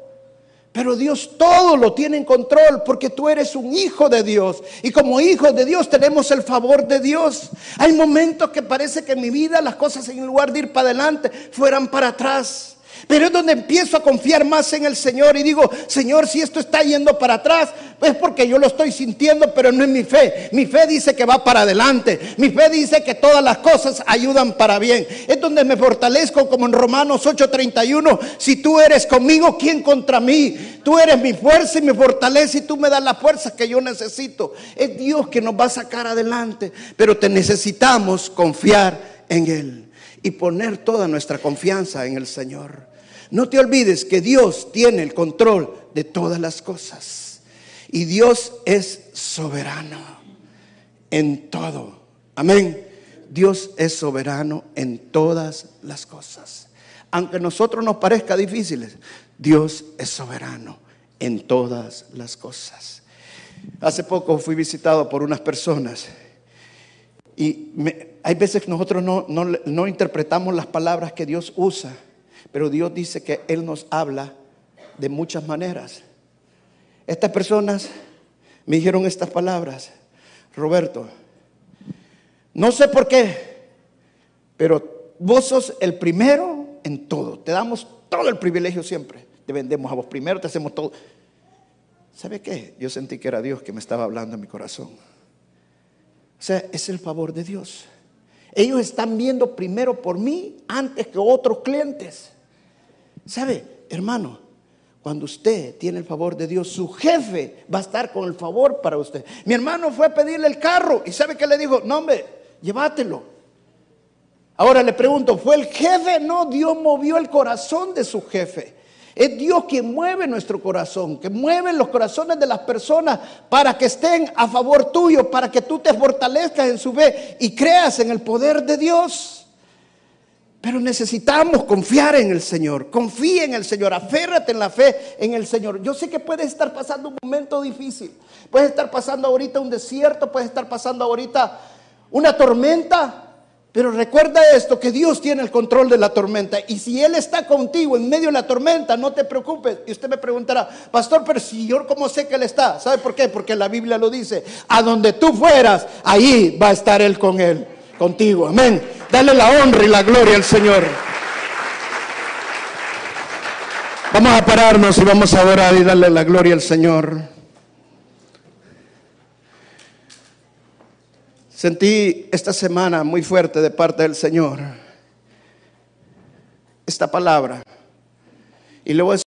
Pero 0.72 0.96
Dios 0.96 1.32
todo 1.38 1.76
lo 1.76 1.94
tiene 1.94 2.16
en 2.16 2.24
control 2.24 2.84
porque 2.86 3.10
tú 3.10 3.28
eres 3.28 3.56
un 3.56 3.74
hijo 3.74 4.08
de 4.08 4.24
Dios. 4.24 4.64
Y 4.84 4.92
como 4.92 5.20
hijos 5.20 5.54
de 5.54 5.66
Dios 5.66 5.90
tenemos 5.90 6.32
el 6.32 6.44
favor 6.44 6.88
de 6.88 7.02
Dios. 7.02 7.50
Hay 7.78 7.92
momentos 7.92 8.52
que 8.52 8.62
parece 8.62 9.04
que 9.04 9.12
en 9.12 9.22
mi 9.22 9.30
vida 9.30 9.62
las 9.62 9.76
cosas 9.76 10.08
en 10.08 10.26
lugar 10.26 10.54
de 10.54 10.60
ir 10.60 10.72
para 10.72 10.90
adelante 10.90 11.30
fueran 11.52 11.90
para 11.90 12.10
atrás. 12.10 12.78
Pero 13.08 13.26
es 13.26 13.32
donde 13.32 13.54
empiezo 13.54 13.98
a 13.98 14.04
confiar 14.04 14.46
más 14.46 14.72
en 14.74 14.86
el 14.86 14.96
Señor 14.96 15.38
y 15.38 15.44
digo, 15.44 15.70
Señor, 15.88 16.28
si 16.28 16.42
esto 16.42 16.60
está 16.60 16.82
yendo 16.82 17.18
para 17.18 17.36
atrás, 17.36 17.70
es 18.02 18.16
porque 18.16 18.48
yo 18.48 18.58
lo 18.58 18.68
estoy 18.68 18.92
sintiendo, 18.92 19.54
pero 19.54 19.72
no 19.72 19.84
es 19.84 19.90
mi 19.90 20.04
fe. 20.04 20.50
Mi 20.52 20.66
fe 20.66 20.88
dice 20.88 21.16
que 21.16 21.26
va 21.26 21.44
para 21.44 21.62
adelante. 21.62 22.20
Mi 22.38 22.50
fe 22.50 22.70
dice 22.70 23.04
que 23.04 23.16
todas 23.16 23.44
las 23.44 23.60
cosas 23.60 24.04
ayudan 24.08 24.54
para 24.54 24.80
bien. 24.80 25.06
Es 25.28 25.40
donde 25.40 25.64
me 25.64 25.78
fortalezco 25.78 26.50
como 26.50 26.66
en 26.66 26.74
Romanos 26.74 27.26
8:31. 27.26 28.20
Si 28.38 28.58
tú 28.58 28.80
eres 28.80 29.06
conmigo, 29.06 29.58
¿quién 29.58 29.84
contra 29.84 30.20
mí? 30.20 30.80
Tú 30.84 30.98
eres 30.98 31.20
mi 31.20 31.34
fuerza 31.34 31.80
y 31.80 31.84
mi 31.84 31.94
fortaleza 31.94 32.58
y 32.58 32.62
tú 32.62 32.76
me 32.78 32.90
das 32.90 33.04
la 33.04 33.16
fuerza 33.16 33.56
que 33.56 33.68
yo 33.68 33.80
necesito. 33.82 34.54
Es 34.76 34.98
Dios 34.98 35.28
que 35.28 35.42
nos 35.42 35.54
va 35.54 35.66
a 35.66 35.70
sacar 35.70 36.08
adelante, 36.08 36.72
pero 36.98 37.18
te 37.18 37.30
necesitamos 37.30 38.30
confiar 38.30 39.26
en 39.30 39.48
Él 39.48 39.92
y 40.24 40.32
poner 40.32 40.78
toda 40.78 41.08
nuestra 41.08 41.38
confianza 41.38 42.06
en 42.06 42.18
el 42.18 42.28
Señor. 42.28 42.91
No 43.32 43.48
te 43.48 43.60
olvides 43.60 44.04
que 44.04 44.20
Dios 44.20 44.74
tiene 44.74 45.02
el 45.02 45.13
control 45.13 45.74
de 45.96 46.04
todas 46.04 46.39
las 46.39 46.62
cosas. 46.62 47.41
Y 47.89 48.04
Dios 48.04 48.52
es 48.65 49.06
soberano 49.13 50.00
en 51.10 51.50
todo. 51.50 52.02
Amén. 52.36 52.88
Dios 53.30 53.72
es 53.78 53.96
soberano 53.96 54.65
en 54.76 55.00
todas 55.00 55.67
las 55.82 56.06
cosas. 56.06 56.67
Aunque 57.10 57.38
a 57.38 57.39
nosotros 57.39 57.84
nos 57.84 57.98
parezca 57.98 58.36
difíciles, 58.36 58.98
Dios 59.38 59.86
es 59.98 60.10
soberano 60.10 60.78
en 61.20 61.48
todas 61.48 62.06
las 62.13 62.36
cosas. 62.36 63.02
Hace 63.80 64.04
poco 64.04 64.38
fui 64.39 64.56
visitado 64.56 65.08
por 65.08 65.24
unas 65.24 65.39
personas 65.39 66.08
y 67.38 67.70
hay 68.24 68.36
veces 68.36 68.63
que 68.63 68.70
nosotros 68.70 69.02
no, 69.02 69.26
no 69.28 69.88
interpretamos 69.88 70.54
las 70.54 70.65
palabras 70.65 71.13
que 71.13 71.26
Dios 71.26 71.54
usa 71.56 71.96
pero 72.52 72.70
Dios 72.70 72.94
dice 72.94 73.24
que 73.24 73.42
Él 73.48 73.66
nos 73.66 73.88
habla 73.90 74.34
de 74.98 75.10
muchas 75.10 75.48
maneras. 75.48 76.04
Estas 77.08 77.32
personas 77.32 77.90
me 78.66 78.78
dijeron 78.78 79.06
estas 79.06 79.30
palabras. 79.30 79.92
Roberto, 80.56 81.08
no 82.54 82.72
sé 82.72 82.88
por 82.88 83.08
qué, 83.08 83.68
pero 84.58 85.14
vos 85.20 85.46
sos 85.46 85.74
el 85.80 85.96
primero 85.96 86.68
en 86.84 87.08
todo. 87.08 87.40
Te 87.40 87.52
damos 87.52 87.88
todo 88.10 88.28
el 88.30 88.38
privilegio 88.38 88.84
siempre. 88.84 89.26
Te 89.46 89.54
vendemos 89.54 89.92
a 89.92 89.96
vos 89.96 90.06
primero, 90.06 90.40
te 90.40 90.48
hacemos 90.48 90.76
todo. 90.76 90.92
¿Sabe 92.14 92.42
qué? 92.42 92.76
Yo 92.80 92.90
sentí 92.90 93.18
que 93.18 93.28
era 93.28 93.42
Dios 93.42 93.62
que 93.62 93.72
me 93.72 93.80
estaba 93.80 94.04
hablando 94.04 94.36
en 94.36 94.42
mi 94.42 94.48
corazón. 94.48 94.90
O 96.40 96.44
sea, 96.44 96.66
es 96.72 96.90
el 96.90 97.00
favor 97.00 97.34
de 97.34 97.44
Dios. 97.44 97.86
Ellos 98.54 98.80
están 98.80 99.18
viendo 99.18 99.56
primero 99.56 100.02
por 100.02 100.18
mí 100.18 100.58
antes 100.68 101.08
que 101.08 101.18
otros 101.18 101.60
clientes. 101.60 102.31
¿Sabe, 103.26 103.86
hermano? 103.90 104.40
Cuando 105.02 105.26
usted 105.26 105.78
tiene 105.78 105.98
el 105.98 106.06
favor 106.06 106.38
de 106.38 106.48
Dios, 106.48 106.68
su 106.70 106.88
jefe 106.90 107.66
va 107.74 107.80
a 107.80 107.82
estar 107.82 108.12
con 108.12 108.26
el 108.26 108.36
favor 108.36 108.82
para 108.82 108.98
usted. 108.98 109.26
Mi 109.46 109.56
hermano 109.56 109.92
fue 109.92 110.06
a 110.06 110.14
pedirle 110.14 110.48
el 110.48 110.60
carro 110.60 111.02
y 111.06 111.12
¿sabe 111.12 111.36
qué 111.36 111.48
le 111.48 111.58
dijo? 111.58 111.82
No, 111.84 111.98
hombre, 111.98 112.24
llévatelo. 112.62 113.24
Ahora 114.58 114.84
le 114.84 114.94
pregunto, 114.94 115.40
¿fue 115.40 115.56
el 115.56 115.66
jefe? 115.66 116.20
No, 116.20 116.46
Dios 116.46 116.78
movió 116.80 117.18
el 117.18 117.30
corazón 117.30 117.96
de 117.96 118.04
su 118.04 118.22
jefe. 118.28 118.76
Es 119.16 119.38
Dios 119.38 119.66
quien 119.66 119.92
mueve 119.92 120.28
nuestro 120.28 120.62
corazón, 120.62 121.18
que 121.20 121.30
mueve 121.32 121.74
los 121.74 121.88
corazones 121.88 122.40
de 122.40 122.46
las 122.46 122.60
personas 122.60 123.20
para 123.50 123.76
que 123.78 123.86
estén 123.86 124.32
a 124.36 124.48
favor 124.48 124.92
tuyo, 124.92 125.32
para 125.32 125.52
que 125.52 125.64
tú 125.64 125.80
te 125.80 125.94
fortalezcas 125.96 126.70
en 126.70 126.78
su 126.78 126.94
fe 126.94 127.38
y 127.40 127.56
creas 127.56 128.00
en 128.00 128.12
el 128.12 128.22
poder 128.22 128.64
de 128.64 128.78
Dios. 128.78 129.41
Pero 130.62 130.80
necesitamos 130.80 131.63
confiar 131.63 132.15
en 132.15 132.30
el 132.30 132.39
Señor. 132.39 132.91
Confía 132.91 133.45
en 133.45 133.56
el 133.56 133.65
Señor. 133.65 133.95
Aférrate 133.95 134.52
en 134.52 134.60
la 134.60 134.69
fe 134.69 135.15
en 135.17 135.34
el 135.34 135.47
Señor. 135.47 135.82
Yo 135.82 135.95
sé 135.95 136.08
que 136.08 136.19
puedes 136.19 136.45
estar 136.45 136.71
pasando 136.71 137.10
un 137.10 137.17
momento 137.24 137.62
difícil. 137.63 138.12
Puedes 138.52 138.69
estar 138.69 138.91
pasando 138.91 139.28
ahorita 139.28 139.60
un 139.60 139.71
desierto. 139.71 140.32
Puedes 140.32 140.50
estar 140.50 140.69
pasando 140.69 141.04
ahorita 141.04 141.60
una 142.12 142.38
tormenta. 142.38 143.28
Pero 143.71 143.89
recuerda 143.89 144.41
esto, 144.54 144.80
que 144.80 144.91
Dios 144.91 145.19
tiene 145.19 145.41
el 145.41 145.50
control 145.50 145.89
de 145.89 145.97
la 145.97 146.10
tormenta. 146.10 146.60
Y 146.67 146.78
si 146.78 147.02
Él 147.02 147.15
está 147.15 147.47
contigo 147.47 147.95
en 147.95 148.08
medio 148.08 148.28
de 148.28 148.34
la 148.34 148.45
tormenta, 148.45 148.95
no 148.97 149.13
te 149.13 149.24
preocupes. 149.24 149.80
Y 149.88 149.93
usted 149.93 150.10
me 150.10 150.17
preguntará, 150.17 150.69
pastor, 150.91 151.24
pero 151.26 151.39
si 151.39 151.65
yo 151.65 151.88
cómo 151.88 152.08
sé 152.08 152.28
que 152.28 152.36
Él 152.36 152.43
está. 152.43 152.80
¿Sabe 152.80 153.00
por 153.00 153.15
qué? 153.15 153.30
Porque 153.30 153.56
la 153.56 153.69
Biblia 153.69 153.97
lo 153.97 154.12
dice. 154.12 154.43
A 154.67 154.84
donde 154.84 155.13
tú 155.13 155.34
fueras, 155.34 155.88
ahí 156.04 156.56
va 156.62 156.67
a 156.67 156.74
estar 156.74 157.02
Él 157.02 157.17
con 157.17 157.39
Él 157.39 157.65
contigo. 158.02 158.47
Amén. 158.47 158.82
Dale 159.12 159.32
la 159.36 159.62
honra 159.62 159.84
y 159.84 159.88
la 159.88 160.02
gloria 160.02 160.36
al 160.36 160.43
Señor. 160.43 160.84
Vamos 164.12 164.32
a 164.32 164.43
pararnos 164.43 164.97
y 164.97 165.04
vamos 165.04 165.32
a 165.36 165.41
adorar 165.41 165.76
y 165.76 165.84
darle 165.84 166.10
la 166.10 166.24
gloria 166.24 166.56
al 166.56 166.62
Señor. 166.62 167.22
Sentí 171.54 172.28
esta 172.32 172.54
semana 172.54 173.04
muy 173.04 173.22
fuerte 173.22 173.62
de 173.62 173.70
parte 173.70 174.02
del 174.02 174.16
Señor 174.16 174.62
esta 176.88 177.12
palabra. 177.12 177.62
Y 178.84 178.95
le 178.95 179.04
voy 179.04 179.18
a 179.18 179.22